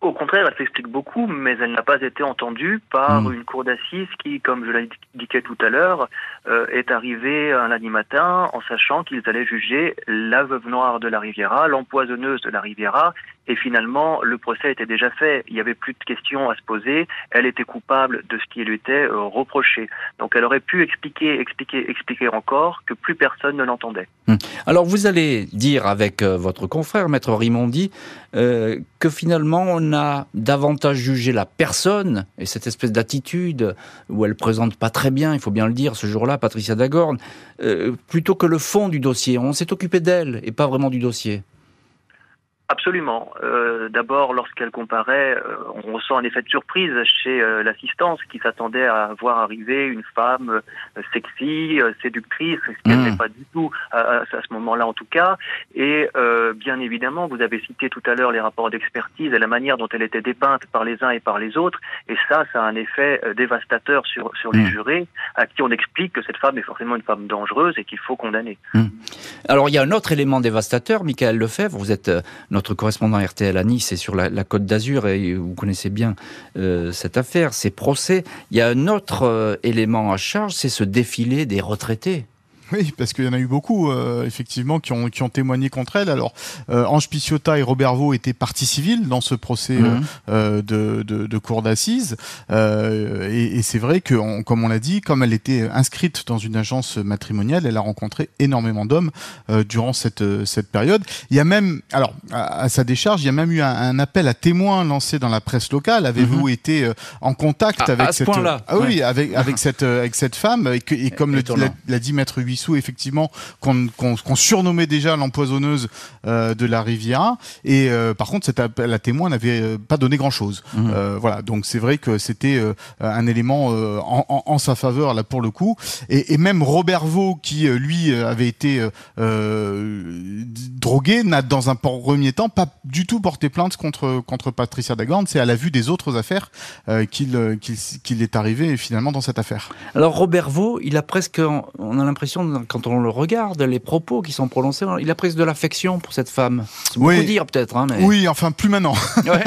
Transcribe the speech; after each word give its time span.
Au 0.00 0.12
contraire, 0.12 0.46
elle 0.48 0.56
s'explique 0.56 0.88
beaucoup, 0.88 1.26
mais 1.26 1.58
elle 1.60 1.72
n'a 1.72 1.82
pas 1.82 2.00
été 2.00 2.22
entendue 2.22 2.80
par 2.90 3.22
hmm. 3.22 3.34
une 3.34 3.44
cour 3.44 3.64
d'assises 3.64 4.08
qui, 4.22 4.40
comme 4.40 4.64
je 4.64 4.70
l'indiquais 4.70 5.42
tout 5.42 5.58
à 5.60 5.68
l'heure, 5.68 6.08
euh, 6.48 6.66
est 6.68 6.90
arrivée 6.90 7.52
un 7.52 7.68
lundi 7.68 7.90
matin 7.90 8.48
en 8.54 8.62
sachant 8.62 9.04
qu'ils 9.04 9.22
allaient 9.26 9.44
juger 9.44 9.94
la 10.06 10.44
veuve 10.44 10.66
noire 10.66 11.00
de 11.00 11.08
la 11.08 11.20
Riviera, 11.20 11.68
l'empoisonneuse 11.68 12.40
de 12.40 12.48
la 12.48 12.62
Riviera, 12.62 13.12
et 13.46 13.56
finalement, 13.56 14.22
le 14.22 14.38
procès 14.38 14.72
était 14.72 14.86
déjà 14.86 15.10
fait. 15.10 15.44
Il 15.48 15.54
n'y 15.54 15.60
avait 15.60 15.74
plus 15.74 15.94
de 15.94 16.04
questions 16.04 16.50
à 16.50 16.56
se 16.56 16.62
poser. 16.62 17.08
Elle 17.30 17.46
était 17.46 17.64
coupable 17.64 18.22
de 18.28 18.38
ce 18.38 18.44
qui 18.52 18.64
lui 18.64 18.76
était 18.76 18.92
euh, 18.92 19.22
reproché. 19.22 19.88
Donc 20.18 20.34
elle 20.36 20.44
aurait 20.44 20.60
pu 20.60 20.82
expliquer, 20.82 21.40
expliquer, 21.40 21.90
expliquer 21.90 22.28
encore 22.28 22.82
que 22.86 22.94
plus 22.94 23.14
personne 23.14 23.56
ne 23.56 23.64
l'entendait. 23.64 24.08
Hmm. 24.26 24.36
Alors 24.66 24.84
vous 24.84 25.06
allez 25.06 25.46
dire 25.52 25.86
avec 25.86 26.22
euh, 26.22 26.36
votre 26.36 26.66
confrère, 26.66 27.08
Maître 27.08 27.32
Rimondi, 27.32 27.90
que 28.32 29.10
finalement 29.10 29.64
on 29.66 29.92
a 29.92 30.28
davantage 30.34 30.98
jugé 30.98 31.32
la 31.32 31.46
personne 31.46 32.26
et 32.38 32.46
cette 32.46 32.68
espèce 32.68 32.92
d'attitude 32.92 33.74
où 34.08 34.24
elle 34.24 34.36
présente 34.36 34.76
pas 34.76 34.90
très 34.90 35.10
bien, 35.10 35.34
il 35.34 35.40
faut 35.40 35.50
bien 35.50 35.66
le 35.66 35.72
dire, 35.72 35.96
ce 35.96 36.06
jour-là, 36.06 36.38
Patricia 36.38 36.74
Dagorn, 36.74 37.18
euh, 37.62 37.92
plutôt 38.08 38.34
que 38.34 38.46
le 38.46 38.58
fond 38.58 38.88
du 38.88 39.00
dossier. 39.00 39.38
On 39.38 39.52
s'est 39.52 39.72
occupé 39.72 40.00
d'elle 40.00 40.40
et 40.44 40.52
pas 40.52 40.66
vraiment 40.66 40.90
du 40.90 40.98
dossier. 40.98 41.42
Absolument. 42.70 43.32
Euh, 43.42 43.88
D'abord, 43.88 44.32
lorsqu'elle 44.32 44.70
comparait, 44.70 45.34
euh, 45.34 45.56
on 45.74 45.92
ressent 45.92 46.16
un 46.16 46.22
effet 46.22 46.40
de 46.40 46.48
surprise 46.48 46.92
chez 47.20 47.42
euh, 47.42 47.64
l'assistance 47.64 48.20
qui 48.30 48.38
s'attendait 48.38 48.86
à 48.86 49.10
voir 49.18 49.38
arriver 49.38 49.86
une 49.86 50.04
femme 50.14 50.60
sexy, 51.12 51.80
séductrice, 52.00 52.60
ce 52.64 52.82
qu'elle 52.84 53.00
n'est 53.00 53.10
mmh. 53.10 53.16
pas 53.16 53.28
du 53.28 53.44
tout 53.52 53.72
à, 53.90 54.18
à 54.18 54.24
ce 54.26 54.52
moment-là 54.52 54.86
en 54.86 54.92
tout 54.92 55.04
cas. 55.04 55.36
Et 55.74 56.08
bien 56.54 56.78
évidemment, 56.78 57.26
vous 57.26 57.42
avez 57.42 57.60
cité 57.60 57.88
tout 57.90 58.02
à 58.06 58.14
l'heure 58.14 58.30
les 58.30 58.40
rapports 58.40 58.70
d'expertise 58.70 59.32
et 59.32 59.38
la 59.38 59.48
manière 59.48 59.76
dont 59.76 59.88
elle 59.92 60.02
était 60.02 60.22
dépeinte 60.22 60.66
par 60.66 60.84
les 60.84 61.02
uns 61.02 61.10
et 61.10 61.20
par 61.20 61.38
les 61.40 61.56
autres. 61.56 61.80
Et 62.08 62.16
ça, 62.28 62.44
ça 62.52 62.62
a 62.62 62.66
un 62.66 62.76
effet 62.76 63.20
dévastateur 63.36 64.06
sur, 64.06 64.30
sur 64.36 64.52
les 64.52 64.60
mmh. 64.62 64.66
jurés 64.66 65.06
à 65.34 65.46
qui 65.46 65.62
on 65.62 65.70
explique 65.70 66.12
que 66.12 66.22
cette 66.22 66.36
femme 66.36 66.56
est 66.58 66.62
forcément 66.62 66.94
une 66.94 67.02
femme 67.02 67.26
dangereuse 67.26 67.74
et 67.78 67.84
qu'il 67.84 67.98
faut 67.98 68.16
condamner. 68.16 68.58
Mmh. 68.74 68.84
Alors, 69.48 69.68
il 69.68 69.72
y 69.72 69.78
a 69.78 69.82
un 69.82 69.90
autre 69.90 70.12
élément 70.12 70.40
dévastateur, 70.40 71.02
Michael 71.02 71.36
Lefebvre, 71.36 71.76
vous 71.76 71.90
êtes 71.90 72.10
notre 72.50 72.59
correspondant 72.68 73.18
RTL 73.18 73.56
à 73.56 73.64
Nice 73.64 73.92
et 73.92 73.96
sur 73.96 74.14
la, 74.14 74.44
Côte 74.44 74.64
d'Azur, 74.64 75.06
et 75.06 75.34
vous 75.34 75.54
connaissez 75.54 75.90
bien 75.90 76.14
euh, 76.56 76.92
cette 76.92 77.16
affaire, 77.16 77.54
ces 77.54 77.70
procès. 77.70 78.24
Il 78.50 78.56
y 78.56 78.60
a 78.60 78.68
un 78.68 78.88
autre 78.88 79.22
euh, 79.24 79.56
élément 79.62 80.12
à 80.12 80.16
charge, 80.16 80.54
c'est 80.54 80.68
ce 80.68 80.84
défilé 80.84 81.46
des 81.46 81.60
retraités. 81.60 82.26
Oui, 82.72 82.92
parce 82.96 83.12
qu'il 83.12 83.24
y 83.24 83.28
en 83.28 83.32
a 83.32 83.38
eu 83.38 83.46
beaucoup, 83.46 83.90
euh, 83.90 84.24
effectivement, 84.24 84.80
qui 84.80 84.92
ont, 84.92 85.08
qui 85.08 85.22
ont 85.22 85.28
témoigné 85.28 85.70
contre 85.70 85.96
elle. 85.96 86.08
Alors, 86.08 86.32
euh, 86.68 86.84
Ange 86.86 87.08
Picciota 87.08 87.58
et 87.58 87.62
Robert 87.62 87.94
Vaux 87.94 88.14
étaient 88.14 88.32
partie 88.32 88.66
civile 88.66 89.08
dans 89.08 89.20
ce 89.20 89.34
procès 89.34 89.78
mhm. 89.78 90.02
euh, 90.28 90.62
de, 90.62 91.02
de, 91.02 91.26
de, 91.26 91.38
cour 91.38 91.62
d'assises. 91.62 92.16
et, 92.50 93.50
et 93.56 93.62
c'est 93.62 93.78
vrai 93.78 94.00
que, 94.00 94.42
comme 94.42 94.64
on 94.64 94.68
l'a 94.68 94.78
dit, 94.78 95.00
comme 95.00 95.22
elle 95.22 95.32
était 95.32 95.68
inscrite 95.72 96.26
dans 96.26 96.38
une 96.38 96.56
agence 96.56 96.96
matrimoniale, 96.96 97.66
elle 97.66 97.76
a 97.76 97.80
rencontré 97.80 98.28
énormément 98.38 98.84
d'hommes 98.84 99.10
durant 99.68 99.92
cette, 99.92 100.22
cette 100.44 100.70
période. 100.70 101.02
Il 101.30 101.36
y 101.36 101.40
a 101.40 101.44
même, 101.44 101.80
alors, 101.92 102.14
à, 102.30 102.68
sa 102.68 102.84
décharge, 102.84 103.22
il 103.22 103.26
y 103.26 103.28
a 103.28 103.32
même 103.32 103.50
eu 103.50 103.62
un, 103.62 103.98
appel 103.98 104.28
à 104.28 104.34
témoins 104.34 104.84
lancé 104.84 105.18
dans 105.18 105.28
la 105.28 105.40
presse 105.40 105.72
locale. 105.72 106.06
Avez-vous 106.06 106.46
mhm. 106.46 106.52
été 106.52 106.90
en 107.20 107.34
contact 107.34 107.88
avec 107.88 108.08
à 108.08 108.12
cette, 108.12 108.28
ah 108.28 108.78
oui, 108.78 109.02
avec, 109.02 109.34
avec 109.34 109.58
cette, 109.58 109.82
avec 109.82 110.14
cette 110.14 110.36
femme 110.36 110.70
et, 110.72 110.80
que, 110.80 110.94
et 110.94 111.10
comme 111.10 111.34
l'a 111.88 111.98
dit 111.98 112.12
Maître 112.12 112.42
Huis 112.42 112.59
Effectivement, 112.68 113.30
qu'on 113.60 114.36
surnommait 114.36 114.86
déjà 114.86 115.16
l'empoisonneuse 115.16 115.88
de 116.24 116.66
la 116.66 116.82
Riviera. 116.82 117.38
Et 117.64 117.90
par 118.16 118.28
contre, 118.28 118.46
cet 118.46 118.60
appel 118.60 118.92
à 118.92 118.98
témoin 118.98 119.28
n'avait 119.28 119.78
pas 119.78 119.96
donné 119.96 120.16
grand-chose. 120.16 120.62
Mmh. 120.74 120.90
voilà, 121.20 121.42
donc 121.42 121.66
c'est 121.66 121.78
vrai 121.78 121.98
que 121.98 122.18
c'était 122.18 122.60
un 123.00 123.26
élément 123.26 123.68
en, 123.68 124.24
en, 124.28 124.42
en, 124.46 124.58
sa 124.58 124.74
faveur 124.74 125.14
là 125.14 125.24
pour 125.24 125.40
le 125.40 125.50
coup. 125.50 125.76
Et, 126.08 126.34
et 126.34 126.38
même 126.38 126.62
Robert 126.62 127.04
Vaux, 127.04 127.38
qui 127.42 127.68
lui 127.68 128.14
avait 128.14 128.48
été 128.48 128.86
drogué, 129.16 131.22
n'a 131.22 131.42
dans 131.42 131.70
un 131.70 131.74
premier 131.74 132.32
temps 132.32 132.48
pas 132.48 132.66
du 132.84 133.06
tout 133.06 133.20
porté 133.20 133.48
plainte 133.48 133.76
contre 133.76 134.22
contre 134.26 134.50
Patricia 134.50 134.96
Dagorn. 134.96 135.26
C'est 135.26 135.40
à 135.40 135.44
la 135.44 135.54
vue 135.54 135.70
des 135.70 135.88
autres 135.88 136.16
affaires 136.16 136.50
qu'il 137.10 137.58
qu'il 138.02 138.22
est 138.22 138.36
arrivé 138.36 138.76
finalement 138.76 139.12
dans 139.12 139.20
cette 139.20 139.38
affaire. 139.38 139.70
Alors 139.94 140.16
Robert 140.16 140.50
Vaux, 140.50 140.80
il 140.82 140.96
a 140.96 141.02
presque, 141.02 141.40
on 141.78 141.98
a 141.98 142.04
l'impression 142.04 142.44
quand 142.68 142.86
on 142.86 142.98
le 142.98 143.08
regarde, 143.08 143.60
les 143.62 143.78
propos 143.78 144.22
qui 144.22 144.32
sont 144.32 144.48
prononcés, 144.48 144.84
il 145.00 145.10
a 145.10 145.14
presque 145.14 145.36
de 145.36 145.44
l'affection 145.44 145.98
pour 145.98 146.12
cette 146.12 146.28
femme. 146.28 146.66
C'est 146.92 146.98
beaucoup 146.98 147.22
dire 147.22 147.46
peut-être. 147.46 147.76
Hein, 147.76 147.86
mais... 147.88 148.04
Oui, 148.04 148.28
enfin 148.28 148.50
plus 148.50 148.68
maintenant. 148.68 148.94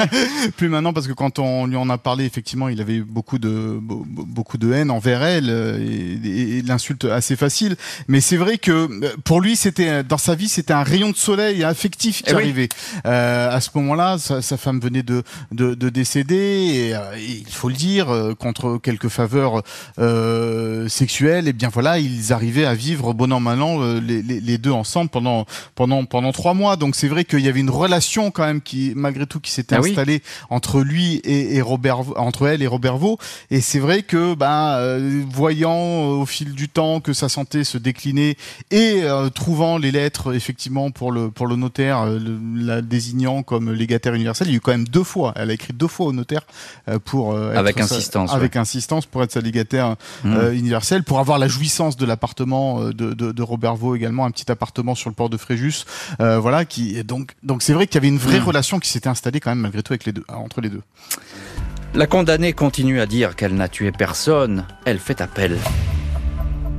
plus 0.56 0.68
maintenant 0.68 0.92
parce 0.92 1.06
que 1.06 1.12
quand 1.12 1.38
on 1.38 1.66
lui 1.66 1.76
en 1.76 1.88
a 1.90 1.98
parlé, 1.98 2.24
effectivement, 2.24 2.68
il 2.68 2.80
avait 2.80 3.00
beaucoup 3.00 3.38
de 3.38 3.78
beaucoup 3.80 4.58
de 4.58 4.72
haine 4.72 4.90
envers 4.90 5.22
elle 5.22 5.48
euh, 5.48 5.78
et, 5.78 6.58
et, 6.58 6.62
l'insulte 6.62 7.04
assez 7.04 7.36
facile. 7.36 7.76
Mais 8.08 8.20
c'est 8.20 8.36
vrai 8.36 8.58
que 8.58 8.72
euh, 8.72 9.16
pour 9.24 9.40
lui, 9.40 9.56
c'était 9.56 10.02
dans 10.02 10.18
sa 10.18 10.34
vie, 10.34 10.48
c'était 10.48 10.72
un 10.72 10.82
rayon 10.82 11.10
de 11.10 11.16
soleil 11.16 11.64
affectif 11.64 12.22
qui 12.22 12.30
eh 12.30 12.34
arrivait. 12.34 12.68
Euh, 13.06 13.50
à 13.50 13.60
ce 13.60 13.70
moment-là, 13.74 14.18
sa, 14.18 14.42
sa, 14.42 14.56
femme 14.56 14.80
venait 14.80 15.02
de 15.02 15.22
de, 15.52 15.74
de 15.74 15.88
décéder 15.88 16.34
et, 16.34 16.94
euh, 16.94 17.16
et, 17.16 17.42
il 17.46 17.52
faut 17.52 17.68
le 17.68 17.74
dire 17.74 18.34
contre 18.38 18.78
quelques 18.78 19.08
faveurs 19.08 19.62
euh, 19.98 20.88
sexuelles. 20.88 21.48
Et 21.48 21.52
bien 21.52 21.68
voilà, 21.68 21.98
ils 21.98 22.32
arrivaient 22.32 22.66
à 22.66 22.74
vivre 22.74 22.93
bon 22.96 23.32
an 23.32 23.40
mal 23.40 23.62
an 23.62 23.78
les, 24.00 24.22
les, 24.22 24.40
les, 24.40 24.58
deux 24.58 24.70
ensemble 24.70 25.10
pendant 25.10 25.46
pendant 25.74 26.04
pendant 26.04 26.32
trois 26.32 26.54
mois. 26.54 26.76
Donc 26.76 26.94
c'est 26.94 27.08
vrai 27.08 27.24
qu'il 27.24 27.40
y 27.40 27.48
avait 27.48 27.60
une 27.60 27.70
relation 27.70 28.30
quand 28.30 28.44
même 28.44 28.60
qui 28.60 28.92
malgré 28.96 29.26
tout 29.26 29.40
qui 29.40 29.50
s'était 29.50 29.76
ah 29.76 29.80
installée 29.80 30.22
entre 30.50 30.80
lui 30.80 31.16
et, 31.24 31.56
et, 31.56 31.62
Robert 31.62 32.00
entre 32.16 32.46
elle 32.46 32.62
et 32.62 32.66
Robert 32.66 32.96
Vaux. 32.96 33.18
Et 33.50 33.60
c'est 33.60 33.78
vrai 33.78 34.02
que 34.02 34.34
bah 34.34 34.80
voyant 35.30 36.04
au 36.04 36.26
fil 36.26 36.52
du 36.52 36.68
temps 36.68 37.00
que 37.00 37.12
sa 37.12 37.28
santé 37.28 37.64
se 37.64 37.78
déclinait 37.78 38.36
et 38.70 39.02
trouvant 39.34 39.78
les 39.78 39.90
lettres 39.90 40.34
effectivement 40.34 40.90
pour 40.90 41.12
le 41.12 41.30
pour 41.30 41.46
le 41.46 41.56
notaire 41.56 42.06
la 42.56 42.82
désignant 42.82 43.42
comme 43.42 43.72
légataire 43.72 44.14
universel, 44.14 44.48
il 44.48 44.50
y 44.50 44.54
a 44.54 44.56
eu 44.56 44.60
quand 44.60 44.72
même 44.72 44.88
deux 44.88 45.04
fois. 45.04 45.32
Elle 45.36 45.50
a 45.50 45.54
écrit 45.54 45.72
deux 45.72 45.88
fois 45.88 46.06
au 46.06 46.12
notaire 46.12 46.42
pour 47.04 47.34
avec 47.36 47.80
insistance, 47.80 48.32
avec 48.32 48.56
insistance 48.56 49.06
pour 49.06 49.22
être 49.22 49.32
sa 49.32 49.40
légataire 49.40 49.96
mmh. 50.24 50.32
euh, 50.32 50.52
universelle, 50.52 51.02
pour 51.02 51.18
avoir 51.18 51.38
la 51.38 51.48
jouissance 51.48 51.96
de 51.96 52.06
l'appartement 52.06 52.80
euh, 52.80 52.83
de, 52.92 53.14
de, 53.14 53.32
de, 53.32 53.42
Robert 53.42 53.76
Vaux 53.76 53.94
également, 53.94 54.24
un 54.24 54.30
petit 54.30 54.50
appartement 54.50 54.94
sur 54.94 55.10
le 55.10 55.14
port 55.14 55.30
de 55.30 55.36
Fréjus, 55.36 55.84
euh, 56.20 56.38
voilà. 56.38 56.64
Qui 56.64 57.02
donc 57.04 57.34
donc 57.42 57.62
c'est 57.62 57.72
vrai 57.72 57.86
qu'il 57.86 57.96
y 57.96 57.98
avait 57.98 58.08
une 58.08 58.18
vraie 58.18 58.40
mmh. 58.40 58.44
relation 58.44 58.80
qui 58.80 58.88
s'était 58.88 59.08
installée 59.08 59.40
quand 59.40 59.50
même 59.50 59.60
malgré 59.60 59.82
tout 59.82 59.92
avec 59.92 60.04
les 60.04 60.12
deux, 60.12 60.24
entre 60.28 60.60
les 60.60 60.68
deux. 60.68 60.82
La 61.94 62.06
condamnée 62.06 62.52
continue 62.52 63.00
à 63.00 63.06
dire 63.06 63.36
qu'elle 63.36 63.54
n'a 63.54 63.68
tué 63.68 63.92
personne. 63.92 64.66
Elle 64.84 64.98
fait 64.98 65.20
appel. 65.20 65.58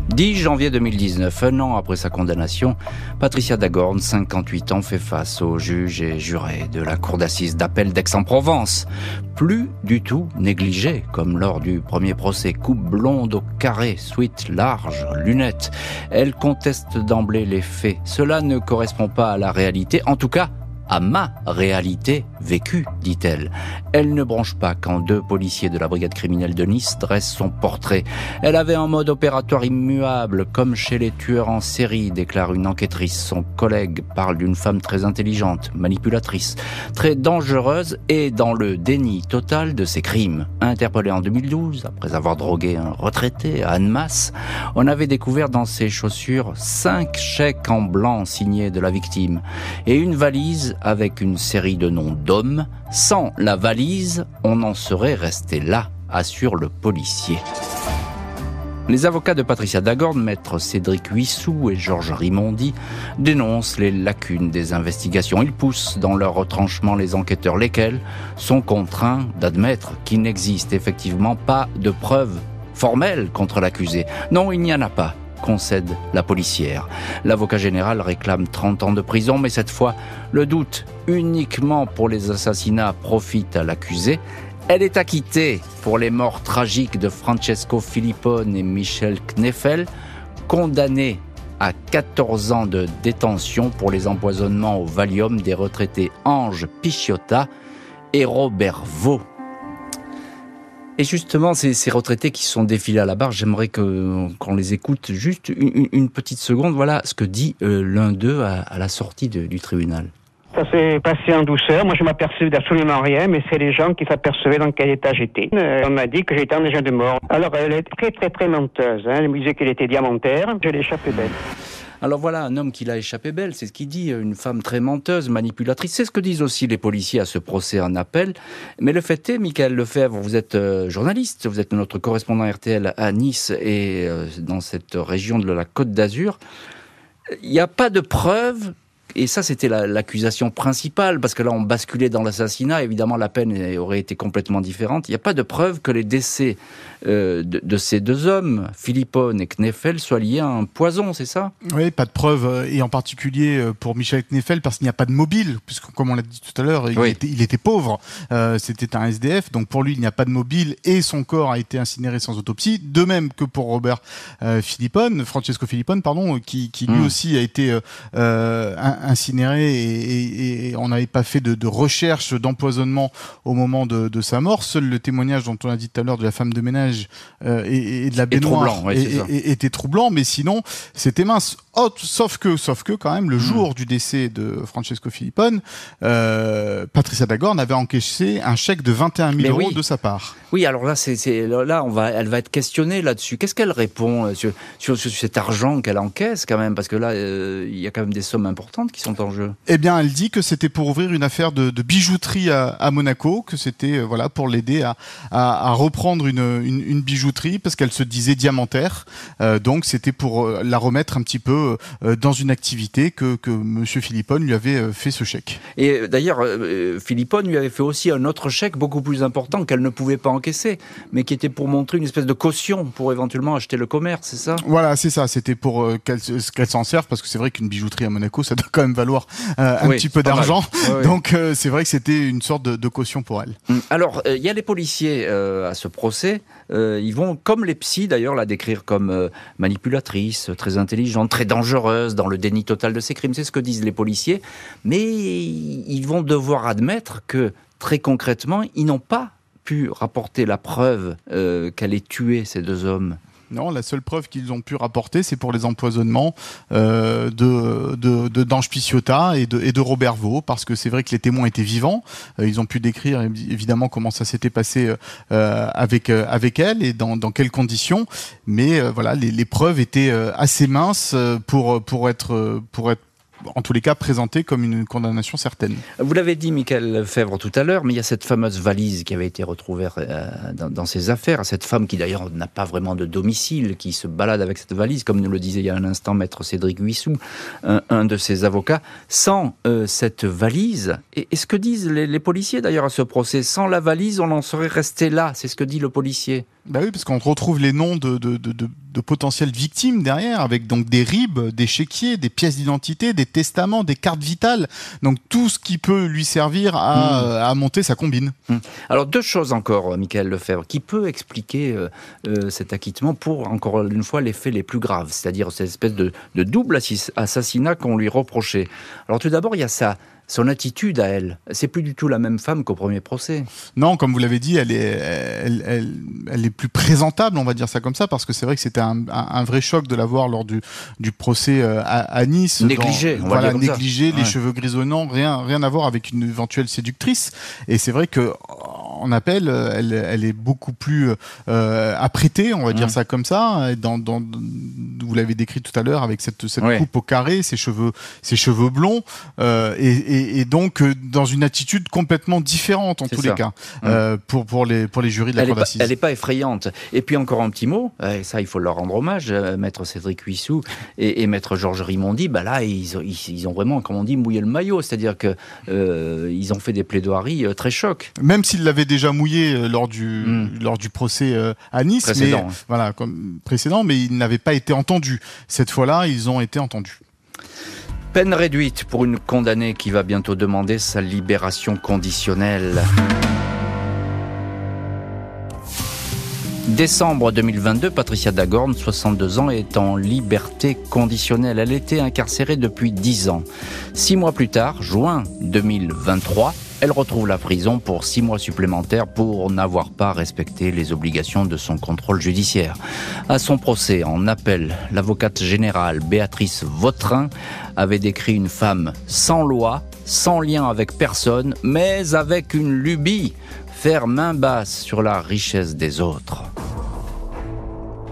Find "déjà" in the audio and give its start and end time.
368.95-369.11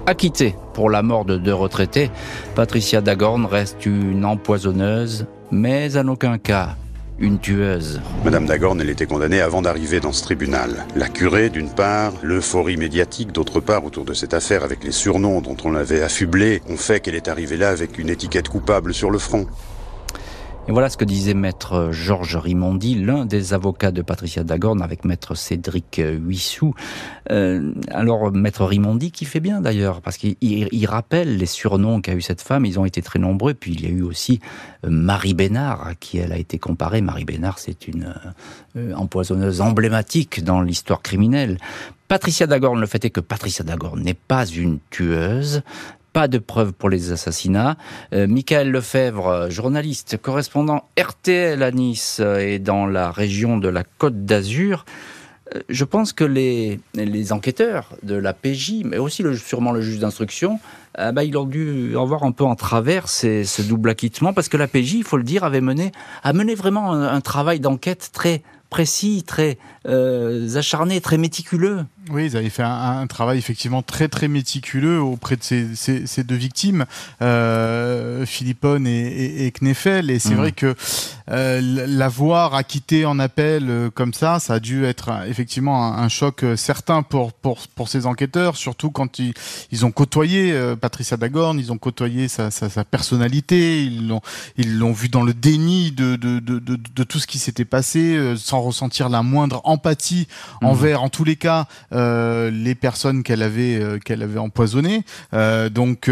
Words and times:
Acquittée 0.08 0.56
pour 0.74 0.90
la 0.90 1.04
mort 1.04 1.26
de 1.26 1.38
deux 1.38 1.54
retraités, 1.54 2.10
Patricia 2.56 3.02
Dagorn 3.02 3.46
reste 3.46 3.86
une 3.86 4.26
empoisonneuse, 4.26 5.28
mais 5.52 5.96
en 5.96 6.08
aucun 6.08 6.40
cas 6.40 6.76
une 7.20 7.40
tueuse. 7.40 8.02
Madame 8.24 8.46
Dagorn, 8.46 8.80
elle 8.82 8.90
était 8.90 9.06
condamnée 9.06 9.42
avant 9.42 9.62
d'arriver 9.62 10.00
dans 10.00 10.12
ce 10.12 10.24
tribunal. 10.24 10.86
La 10.96 11.08
curée, 11.08 11.50
d'une 11.50 11.70
part, 11.70 12.14
l'euphorie 12.22 12.78
médiatique, 12.78 13.32
d'autre 13.32 13.60
part, 13.60 13.86
autour 13.86 14.06
de 14.06 14.14
cette 14.14 14.34
affaire 14.34 14.64
avec 14.64 14.84
les 14.84 14.92
surnoms 14.92 15.42
dont 15.42 15.58
on 15.64 15.72
l'avait 15.72 16.02
affublée, 16.02 16.62
ont 16.70 16.78
fait 16.78 17.00
qu'elle 17.00 17.16
est 17.16 17.28
arrivée 17.28 17.58
là 17.58 17.70
avec 17.70 17.98
une 17.98 18.10
étiquette 18.10 18.50
coupable 18.50 18.94
sur 18.94 19.12
le 19.12 19.20
front. 19.20 19.48
Et 20.66 20.72
voilà 20.72 20.90
ce 20.90 20.96
que 20.96 21.04
disait 21.04 21.34
maître 21.34 21.90
Georges 21.92 22.38
Rimondi, 22.38 22.96
l'un 22.96 23.26
des 23.26 23.54
avocats 23.54 23.92
de 23.92 24.02
Patricia 24.02 24.46
Dagorn, 24.46 24.82
avec 24.82 25.04
maître 25.04 25.36
Cédric 25.36 26.02
Huissou. 26.02 26.74
Euh, 27.32 27.74
alors, 27.90 28.32
maître 28.32 28.64
Rimondi, 28.64 29.12
qui 29.12 29.26
fait 29.26 29.42
bien 29.42 29.60
d'ailleurs, 29.60 30.00
parce 30.00 30.16
qu'il 30.16 30.86
rappelle 30.86 31.36
les 31.36 31.48
surnoms 31.48 32.00
qu'a 32.00 32.14
eu 32.14 32.22
cette 32.22 32.42
femme, 32.42 32.66
ils 32.66 32.80
ont 32.80 32.86
été 32.86 33.02
très 33.02 33.20
nombreux. 33.20 33.54
Puis 33.54 33.74
il 33.74 33.84
y 33.84 33.88
a 33.88 33.90
eu 33.90 34.04
aussi 34.04 34.40
euh, 34.86 34.90
Marie 34.90 35.34
Bénard, 35.34 35.86
à 35.86 35.96
qui 35.96 36.18
elle 36.18 36.32
a 36.32 36.38
été 36.38 36.60
comparée. 36.60 37.02
Marie 37.02 37.26
Bénard, 37.26 37.60
c'est 37.60 37.90
une 37.90 38.16
euh, 38.78 38.94
empoisonneuse 38.94 39.60
emblématique 39.60 40.46
dans 40.46 40.62
l'histoire 40.62 41.02
criminelle. 41.02 41.58
Patricia 42.08 42.48
Dagorn, 42.48 42.80
le 42.80 42.86
fait 42.86 43.04
est 43.04 43.10
que 43.10 43.20
Patricia 43.20 43.66
Dagorn 43.66 44.00
n'est 44.00 44.14
pas 44.14 44.46
une 44.46 44.80
tueuse, 44.92 45.62
pas 46.14 46.28
de 46.28 46.38
preuves 46.38 46.72
pour 46.72 46.90
les 46.90 47.12
assassinats. 47.12 47.76
Euh, 48.14 48.28
Michael 48.28 48.72
Lefebvre, 48.72 49.50
journaliste, 49.50 50.18
correspondant 50.22 50.88
RTL 50.98 51.62
à 51.62 51.72
Nice 51.72 52.22
et 52.40 52.60
dans 52.60 52.86
la 52.86 53.12
région 53.12 53.58
de 53.58 53.68
la 53.68 53.84
Côte 53.84 54.26
d'Azur. 54.26 54.86
Euh, 55.56 55.60
je 55.70 55.84
pense 55.84 56.14
que 56.14 56.24
les, 56.24 56.80
enquêteurs 57.32 57.96
de 58.04 58.16
la 58.16 58.34
PJ, 58.34 58.84
mais 58.86 58.98
aussi 58.98 59.24
sûrement 59.36 59.72
le 59.72 59.82
juge 59.82 60.00
d'instruction, 60.00 60.60
euh, 61.00 61.12
bah, 61.12 61.24
ils 61.24 61.38
ont 61.38 61.46
dû 61.46 61.98
avoir 61.98 62.24
un 62.24 62.32
peu 62.32 62.44
en 62.44 62.56
travers 62.56 63.10
ce 63.10 63.62
double 63.62 63.90
acquittement, 63.90 64.34
parce 64.34 64.50
que 64.50 64.58
la 64.58 64.68
PJ, 64.68 64.94
il 64.94 65.04
faut 65.04 65.18
le 65.18 65.24
dire, 65.24 65.44
avait 65.44 65.62
mené, 65.62 65.92
a 66.24 66.32
vraiment 66.32 66.94
un 66.94 67.22
travail 67.22 67.60
d'enquête 67.60 68.10
très 68.14 68.44
précis, 68.74 69.24
très 69.26 69.60
euh, 69.88 70.56
acharné, 70.56 71.00
très 71.00 71.20
méticuleux. 71.20 71.86
Oui, 72.10 72.26
ils 72.26 72.38
avaient 72.38 72.50
fait 72.50 72.64
un, 72.64 73.08
travail 73.08 73.38
effectivement 73.38 73.82
très 73.82 74.10
très 74.10 74.28
méticuleux 74.28 75.00
auprès 75.00 75.38
de 75.38 75.44
ces, 75.44 75.76
ces, 75.76 76.24
deux 76.24 76.36
victimes, 76.36 76.86
euh, 77.22 78.26
Philippone 78.26 78.88
et, 78.88 79.46
et, 79.46 79.52
Kneffel. 79.52 80.10
Et 80.10 80.20
c'est 80.20 80.34
mmh. 80.34 80.38
vrai 80.38 80.52
que 80.52 80.76
euh, 81.30 81.62
l'avoir 81.88 82.56
acquitté 82.56 83.06
en 83.06 83.20
appel 83.20 83.70
euh, 83.70 83.90
comme 83.90 84.14
ça, 84.14 84.40
ça 84.40 84.56
a 84.56 84.60
dû 84.60 84.84
être 84.84 85.12
effectivement 85.28 85.94
un, 85.94 86.10
choc 86.10 86.44
euh, 86.44 86.58
certain 86.58 87.04
pour, 87.04 87.32
pour, 87.32 87.60
pour 87.74 87.88
ces 87.88 88.06
enquêteurs, 88.06 88.58
surtout 88.58 88.92
quand 88.92 89.20
ils, 89.20 89.34
ils 89.72 89.86
ont 89.86 89.92
côtoyé 89.92 90.52
euh, 90.52 90.76
Patricia 90.76 91.16
Dagorn, 91.16 91.58
ils 91.58 91.72
ont 91.72 91.78
côtoyé 91.78 92.28
sa, 92.28 92.52
sa, 92.52 92.70
sa 92.70 92.84
personnalité, 92.84 93.84
ils 93.84 94.10
l'ont 94.10 94.22
ils 94.58 94.78
l'ont 94.78 94.92
vu 94.92 95.08
dans 95.08 95.24
le 95.24 95.34
déni 95.34 95.92
de, 95.92 96.18
de, 96.18 96.40
de, 96.40 96.60
de, 96.60 96.76
de 96.76 97.04
tout 97.04 97.20
ce 97.20 97.28
qui 97.28 97.40
s'était 97.40 97.66
passé, 97.66 98.34
sans 98.36 98.62
ressentir 98.62 99.08
la 99.08 99.24
moindre 99.24 99.62
empathie 99.64 100.28
mmh. 100.62 100.66
envers, 100.66 101.04
en 101.04 101.10
tous 101.10 101.24
les 101.24 101.38
cas, 101.38 101.68
euh, 101.93 101.93
les 101.94 102.76
personnes 102.76 103.24
qu'elle 103.24 103.42
avait 103.42 103.80
euh, 103.80 104.00
qu'elle 104.00 104.22
avait 104.24 104.40
empoisonnées. 104.40 105.04
Euh, 105.34 105.70
donc 105.70 106.10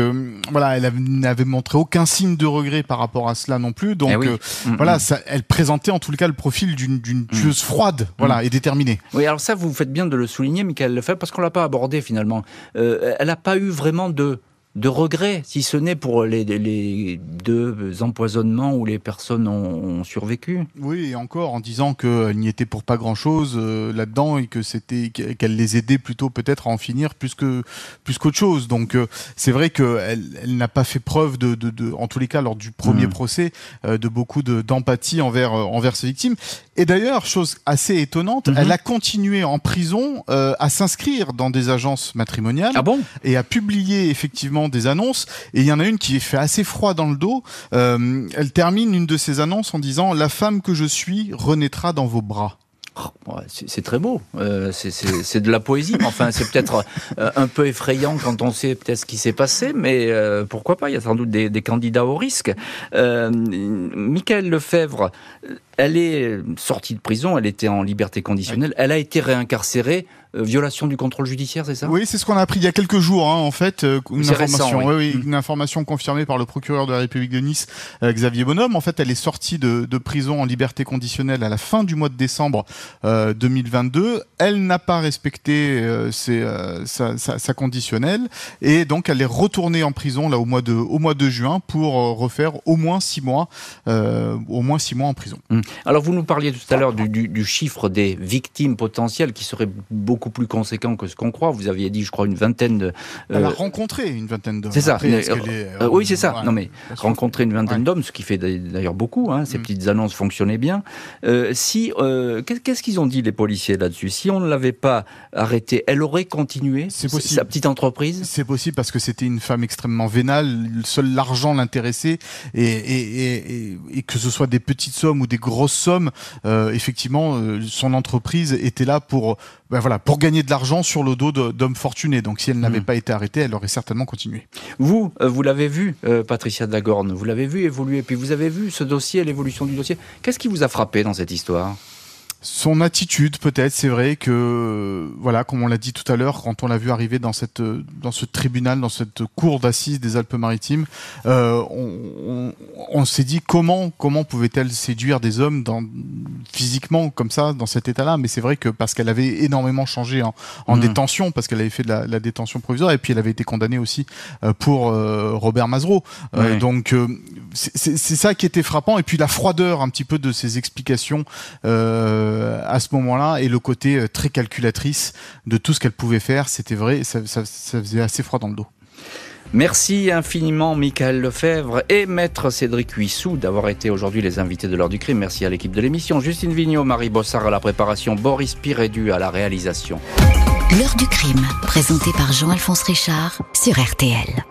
voilà, 0.52 0.78
elle 0.78 0.92
n'avait 0.98 1.46
montré 1.46 1.78
aucun 1.78 2.06
signe 2.06 2.38
de 2.38 2.46
regret 2.46 2.84
par 2.84 3.00
rapport 3.00 3.30
à 3.30 3.36
cela 3.36 3.60
non 3.60 3.72
plus. 3.72 3.96
Donc 3.96 4.12
eh 4.12 4.70
mm, 4.70 4.76
voilà, 4.78 4.98
mm. 4.98 5.00
ça, 5.00 5.20
elle 5.26 5.44
présentait 5.44 5.92
en 5.92 6.00
tout 6.00 6.12
cas 6.12 6.28
le 6.28 6.34
profil 6.34 6.76
d'une 6.76 6.98
mm. 6.98 7.28
tueuse 7.28 7.62
froide, 7.62 8.08
voilà, 8.18 8.44
et 8.44 8.50
déterminée. 8.50 9.00
Oui, 9.14 9.26
alors 9.26 9.40
ça, 9.40 9.56
vous 9.56 9.74
faites 9.74 9.92
bien 9.92 10.06
de 10.06 10.16
le 10.16 10.28
souligner, 10.28 10.64
Michael 10.64 10.94
Lefebvre, 10.94 11.20
parce 11.20 11.32
qu'on 11.32 11.42
l'a 11.42 11.52
pas 11.52 11.64
abordé 11.64 12.02
finalement. 12.02 12.44
elle 12.76 13.16
n'a 13.26 13.36
pas 13.36 13.58
eu 13.58 13.70
vraiment 13.70 14.10
de 14.10 14.40
de 14.76 14.88
regret, 14.88 15.42
si 15.46 15.64
ce 15.64 15.76
n'est 15.76 15.98
pour 15.98 16.24
les, 16.24 16.46
les, 16.46 17.20
deux 17.44 18.04
empoisonnements 18.04 18.74
où 18.74 18.86
les 18.86 19.00
personnes 19.00 19.48
ont, 19.48 20.04
survécu. 20.04 20.66
Oui, 20.80 21.12
et 21.12 21.16
encore 21.16 21.54
en 21.54 21.60
disant 21.60 21.94
qu'elle 21.94 22.38
n'y 22.38 22.48
était 22.48 22.66
pour 22.66 22.84
pas 22.84 22.98
grand-chose 22.98 23.56
euh, 23.58 23.92
là-dedans 23.94 24.38
et 24.38 24.48
que 24.48 24.62
c'était 24.62 25.10
qu'elle 25.10 25.56
les 25.56 25.78
aidait 25.78 25.98
plutôt 25.98 26.30
peut-être 26.30 26.68
à 26.68 26.72
en 26.72 26.78
finir 26.78 27.14
plus 27.14 27.36
que 27.36 27.64
plus 28.04 28.18
qu'autre 28.18 28.38
chose. 28.38 28.68
Donc 28.68 28.96
euh, 28.96 29.08
c'est 29.36 29.52
vrai 29.52 29.70
qu'elle 29.70 30.24
elle, 30.42 30.58
n'a 30.58 30.68
pas 30.68 30.84
fait 30.84 31.00
preuve 31.00 31.38
de, 31.38 31.56
de, 31.56 31.70
de, 31.70 31.92
en 31.92 32.08
tous 32.08 32.20
les 32.20 32.28
cas 32.28 32.42
lors 32.42 32.56
du 32.56 32.72
premier 32.72 33.08
mmh. 33.08 33.12
procès, 33.12 33.52
euh, 33.86 33.98
de 33.98 34.08
beaucoup 34.08 34.42
d'empathie 34.42 35.22
envers 35.22 35.52
envers 35.52 35.96
ses 35.96 36.08
victimes. 36.08 36.36
Et 36.78 36.86
d'ailleurs, 36.86 37.26
chose 37.26 37.58
assez 37.66 38.00
étonnante, 38.00 38.48
mmh. 38.48 38.56
elle 38.58 38.72
a 38.72 38.78
continué 38.78 39.44
en 39.44 39.60
prison 39.60 40.24
à 40.28 40.70
s'inscrire 40.70 41.34
dans 41.34 41.50
des 41.50 41.70
agences 41.70 42.16
matrimoniales 42.16 42.72
ah 42.76 42.82
bon? 42.82 43.00
et 43.24 43.36
à 43.36 43.44
publier 43.44 44.10
effectivement 44.10 44.70
des 44.70 44.88
annonces 44.88 45.26
et 45.54 45.62
il 45.62 45.66
y 45.66 45.72
en 45.72 45.80
a 45.80 45.88
une 45.88 45.98
qui 45.98 46.20
fait 46.20 46.38
assez 46.38 46.64
froid 46.64 46.94
dans 46.94 47.10
le 47.10 47.16
dos. 47.16 47.44
Euh, 47.74 48.28
elle 48.36 48.52
termine 48.52 48.94
une 48.94 49.06
de 49.06 49.18
ses 49.18 49.40
annonces 49.40 49.74
en 49.74 49.80
disant 49.80 50.14
La 50.14 50.30
femme 50.30 50.62
que 50.62 50.74
je 50.74 50.86
suis 50.86 51.32
renaîtra 51.34 51.94
dans 51.94 52.06
vos 52.06 52.22
bras. 52.22 52.58
Oh, 53.26 53.36
c'est 53.48 53.84
très 53.84 54.00
beau, 54.00 54.22
euh, 54.38 54.72
c'est 54.74 55.40
de 55.40 55.50
la 55.50 55.62
poésie. 55.62 55.96
Enfin, 56.04 56.32
c'est 56.32 56.52
peut-être 56.52 56.84
euh, 57.18 57.32
un 57.38 57.48
peu 57.48 57.66
effrayant 57.66 58.18
quand 58.22 58.42
on 58.42 58.52
sait 58.52 58.76
peut-être 58.76 58.98
ce 58.98 59.06
qui 59.06 59.16
s'est 59.16 59.32
passé, 59.32 59.72
mais 59.74 60.12
pourquoi 60.50 60.76
pas? 60.76 60.90
Il 60.90 60.94
y 60.94 60.98
a 60.98 61.02
sans 61.02 61.16
doute 61.16 61.30
des, 61.30 61.50
des 61.50 61.62
candidats 61.62 62.06
au 62.06 62.18
risque. 62.18 62.54
Michael 62.94 64.50
Lefebvre, 64.50 65.12
elle 65.78 65.98
est 65.98 66.40
sortie 66.58 66.96
de 66.96 67.00
prison, 67.00 67.38
elle 67.38 67.46
était 67.46 67.68
en 67.68 67.84
liberté 67.84 68.22
conditionnelle, 68.22 68.74
elle 68.78 68.92
a 68.92 68.98
été 68.98 69.20
réincarcérée 69.20 70.06
euh, 70.34 70.44
violation 70.44 70.88
du 70.88 70.96
contrôle 70.96 71.26
judiciaire, 71.26 71.66
c'est 71.66 71.76
ça? 71.76 71.90
Oui, 71.90 72.06
c'est 72.06 72.18
ce 72.18 72.26
qu'on 72.26 72.38
a 72.38 72.42
appris 72.42 72.60
il 72.60 72.64
y 72.64 72.68
a 72.68 72.72
quelques 72.72 73.00
jours, 73.00 73.30
hein, 73.30 73.36
en 73.36 73.52
fait, 73.52 73.84
euh, 73.84 74.00
une 74.12 74.22
information, 74.22 74.86
oui. 74.86 75.14
Mm. 75.14 75.24
une 75.26 75.36
information 75.36 75.84
confirmée 75.84 76.26
par 76.26 76.38
le 76.38 76.46
procureur 76.46 76.88
de 76.88 76.94
la 76.94 77.00
République 77.00 77.32
de 77.32 77.40
Nice, 77.40 77.68
euh, 78.02 78.14
Xavier 78.14 78.46
Bonhomme. 78.46 78.78
En 78.78 78.82
fait, 78.82 79.02
elle 79.02 79.12
est 79.12 79.16
sortie 79.16 79.58
de, 79.58 79.86
de, 79.86 79.98
prison 79.98 80.42
en 80.42 80.46
liberté 80.46 80.86
conditionnelle 80.86 81.44
à 81.44 81.50
la 81.50 81.58
fin 81.58 81.84
du 81.84 81.96
mois 81.96 82.08
de 82.08 82.16
décembre 82.16 82.66
2022. 83.04 84.24
Elle 84.38 84.66
n'a 84.66 84.80
pas 84.80 85.00
respecté 85.00 85.86
ses, 86.12 86.44
sa, 86.86 87.18
sa, 87.18 87.40
sa, 87.40 87.54
conditionnelle 87.54 88.22
et 88.62 88.86
donc 88.86 89.10
elle 89.10 89.22
est 89.22 89.26
retournée 89.26 89.84
en 89.84 89.92
prison 89.92 90.28
là 90.28 90.40
au 90.40 90.46
mois 90.46 90.62
de 90.62 90.74
au 90.74 90.98
mois 90.98 91.14
de 91.14 91.30
juin 91.30 91.60
pour 91.60 91.94
refaire 92.18 92.54
au 92.66 92.78
moins 92.78 93.00
six 93.00 93.22
mois, 93.22 93.48
au 93.86 94.62
moins 94.62 94.80
six 94.80 94.96
mois 94.96 95.08
en 95.08 95.14
prison. 95.14 95.38
Alors 95.86 96.02
vous 96.02 96.14
nous 96.14 96.24
parliez 96.24 96.52
tout 96.52 96.74
à 96.74 96.78
l'heure 96.78 96.94
du, 96.94 97.10
du, 97.10 97.28
du 97.28 97.46
chiffre 97.46 97.90
des 97.90 98.18
victimes 98.20 98.76
potentielles 98.76 99.34
qui 99.34 99.44
seraient 99.44 99.70
beaucoup 99.90 100.30
plus 100.30 100.48
conséquent 100.48 100.96
que 100.96 101.08
ce 101.08 101.16
qu'on 101.16 101.32
croit. 101.32 101.52
Vous 101.52 101.68
aviez 101.68 101.90
dit, 101.90 102.04
je 102.04 102.12
crois, 102.12 102.26
une 102.26 102.36
vingtaine 102.36 102.78
de. 102.78 102.86
Euh... 102.88 102.92
Elle 103.30 103.46
a 103.46 103.50
rencontré 103.50 104.10
une 104.10 104.28
vingtaine 104.28 104.62
d'hommes. 104.62 104.72
C'est 104.72 104.82
ça. 104.82 104.98
Euh, 105.04 105.22
euh, 105.82 105.90
oui, 105.92 106.06
c'est 106.06 106.16
ça. 106.16 106.42
non, 106.46 106.52
mais 106.52 106.70
rencontrer 106.96 107.44
une 107.44 107.54
vingtaine 107.54 107.84
d'hommes, 107.84 108.04
ce 108.04 108.12
qui 108.12 108.24
fait 108.24 108.38
d'ailleurs 108.38 108.94
beaucoup. 108.94 109.32
Hein, 109.32 109.46
ces 109.46 109.58
mm. 109.58 109.62
petites 109.62 109.88
annonces 109.88 110.14
fonctionnaient 110.14 110.58
bien. 110.58 110.84
Euh, 111.26 111.52
si, 111.54 111.92
qu'est-ce 112.46 112.84
qu'ils 112.84 113.00
ont 113.00 113.08
dit 113.08 113.22
les 113.22 113.32
policiers 113.32 113.78
là-dessus? 113.78 114.10
Si 114.10 114.30
on 114.30 114.40
ne 114.40 114.48
l'avait 114.48 114.72
pas 114.72 115.06
arrêtée, 115.34 115.84
elle 115.88 116.04
aurait 116.04 116.26
continué 116.26 116.88
sa 116.90 117.46
petite 117.46 117.66
entreprise? 117.66 118.22
C'est 118.24 118.46
possible 118.46 118.76
parce 118.76 118.92
que 118.92 119.00
c'était 119.00 119.26
une 119.26 119.40
femme 119.40 119.64
extrêmement 119.64 120.08
vénale. 120.08 120.70
Seul 120.84 121.14
l'argent 121.14 121.54
l'intéressait 121.54 122.20
et, 122.54 122.64
et, 122.64 123.36
et, 123.36 123.78
et, 123.94 124.04
que 124.04 124.18
ce 124.18 124.30
soit 124.30 124.48
des 124.48 124.60
petites 124.60 124.94
sommes 124.94 125.22
ou 125.22 125.28
des 125.28 125.38
grosses 125.52 125.74
sommes, 125.74 126.12
effectivement, 126.46 127.40
son 127.68 127.94
entreprise 127.94 128.54
était 128.54 128.86
là 128.86 129.00
pour 129.00 129.38
ben 129.72 129.80
voilà, 129.80 130.00
pour 130.00 130.20
gagner 130.20 130.44
de 130.44 130.50
l'argent 130.50 130.84
sur 130.84 131.02
le 131.02 131.16
dos 131.16 131.32
d'hommes 131.32 131.78
fortunés. 131.78 132.22
Donc 132.22 132.42
si 132.42 132.52
elle 132.52 132.60
n'avait 132.60 132.82
hmm. 132.82 132.86
pas 132.86 132.96
été 132.96 133.14
arrêtée, 133.14 133.40
elle 133.40 133.56
aurait 133.56 133.70
certainement 133.70 134.04
continué. 134.04 134.48
Vous, 134.80 135.14
euh, 135.22 135.30
vous 135.30 135.42
l'avez 135.42 135.70
vu, 135.70 135.96
euh, 136.06 136.24
Patricia 136.24 136.68
Dagorne, 136.68 137.14
vous 137.14 137.24
l'avez 137.24 137.48
vu 137.48 137.64
évoluer, 137.64 138.02
puis 138.02 138.16
vous 138.16 138.34
avez 138.34 138.50
vu 138.50 138.70
ce 138.70 138.84
dossier, 138.84 139.24
l'évolution 139.24 139.66
du 139.66 139.76
dossier. 139.76 139.98
Qu'est-ce 140.22 140.40
qui 140.40 140.50
vous 140.50 140.64
a 140.64 140.68
frappé 140.68 141.04
dans 141.04 141.14
cette 141.14 141.32
histoire? 141.32 141.78
Son 142.42 142.82
attitude 142.82 143.38
peut-être 143.38 143.72
c'est 143.72 143.88
vrai 143.88 144.16
que 144.16 145.12
voilà 145.20 145.44
comme 145.44 145.62
on 145.62 145.68
l'a 145.68 145.78
dit 145.78 145.94
tout 145.94 146.10
à 146.12 146.16
l'heure 146.16 146.42
quand 146.42 146.64
on 146.64 146.68
l'a 146.68 146.80
vu 146.80 146.90
arriver 146.90 147.20
dans 147.20 147.34
cette 147.34 147.62
dans 147.62 148.12
ce 148.12 148.26
tribunal 148.26 148.82
dans 148.82 148.90
cette 148.90 149.22
cour 149.36 149.60
d'assises 149.60 150.00
des 150.00 150.18
Alpes-Maritimes 150.18 150.86
euh, 151.28 151.64
on, 151.70 152.54
on, 152.90 153.06
s'est 153.06 153.24
dit 153.24 153.42
comment 153.46 153.92
comment 153.92 154.24
pouvait-elle 154.24 154.72
séduire 154.72 155.20
des 155.20 155.40
hommes 155.40 155.62
dans 155.62 155.84
physiquement 156.52 157.12
comme 157.12 157.30
ça 157.30 157.54
dans 157.54 157.68
cet 157.68 157.88
état-là. 157.88 158.18
Mais 158.18 158.28
c'est 158.28 158.42
vrai 158.42 158.58
que 158.58 158.70
parce 158.70 158.96
qu'elle 158.96 159.10
avait 159.10 159.44
énormément 159.44 159.86
changé 159.86 160.24
en, 160.24 160.34
en 160.66 160.78
mmh. 160.78 160.80
détention 160.80 161.32
parce 161.32 161.48
qu'elle 161.48 161.62
avait 161.62 161.70
fait 161.70 161.84
de 161.84 161.90
la, 161.90 162.08
la, 162.08 162.20
détention 162.20 162.60
provisoire 162.60 162.92
et 162.92 162.98
puis 162.98 163.14
elle 163.14 163.20
avait 163.20 163.32
été 163.32 163.44
condamnée 163.44 163.78
aussi 163.78 164.06
euh, 164.44 164.54
pour 164.54 164.90
euh, 164.90 165.34
Robert 165.36 165.68
Mazereau 165.68 166.04
euh, 166.36 166.58
donc 166.58 166.96
c'est 167.54 167.98
ça 167.98 168.34
qui 168.34 168.46
était 168.46 168.64
frappant. 168.64 168.98
Et 168.98 169.04
puis 169.04 169.18
la 169.18 169.28
froideur 169.28 169.82
un 169.82 169.90
petit 169.90 170.06
peu 170.06 170.18
de 170.18 170.32
ses 170.32 170.58
explications 170.58 171.26
euh, 171.66 172.31
euh, 172.31 172.31
à 172.66 172.80
ce 172.80 172.90
moment-là 172.94 173.38
et 173.38 173.48
le 173.48 173.60
côté 173.60 173.98
euh, 173.98 174.08
très 174.08 174.30
calculatrice 174.30 175.14
de 175.48 175.58
tout 175.58 175.74
ce 175.74 175.80
qu'elle 175.80 175.92
pouvait 175.92 176.20
faire, 176.20 176.50
c'était 176.50 176.76
vrai, 176.76 177.04
ça, 177.04 177.26
ça, 177.26 177.44
ça 177.46 177.80
faisait 177.80 178.02
assez 178.02 178.24
froid 178.24 178.40
dans 178.40 178.48
le 178.48 178.56
dos. 178.56 178.68
Merci 179.54 180.12
infiniment 180.12 180.76
Michael 180.76 181.20
Lefebvre 181.20 181.84
et 181.90 182.06
Maître 182.06 182.50
Cédric 182.50 182.92
Huissou 182.92 183.36
d'avoir 183.36 183.68
été 183.68 183.90
aujourd'hui 183.90 184.22
les 184.22 184.40
invités 184.40 184.70
de 184.70 184.78
l'heure 184.78 184.88
du 184.88 184.98
crime. 184.98 185.18
Merci 185.18 185.46
à 185.46 185.50
l'équipe 185.50 185.74
de 185.74 185.82
l'émission. 185.82 186.22
Justine 186.22 186.54
Vignot, 186.54 186.86
Marie 186.86 187.10
Bossard 187.10 187.48
à 187.48 187.50
la 187.50 187.60
préparation, 187.60 188.16
Boris 188.16 188.56
Pirédu 188.56 189.12
à 189.12 189.20
la 189.20 189.30
réalisation. 189.30 190.00
L'heure 190.80 190.96
du 190.96 191.06
crime, 191.06 191.46
présenté 191.64 192.12
par 192.14 192.32
Jean-Alphonse 192.32 192.84
Richard 192.84 193.42
sur 193.54 193.78
RTL. 193.78 194.46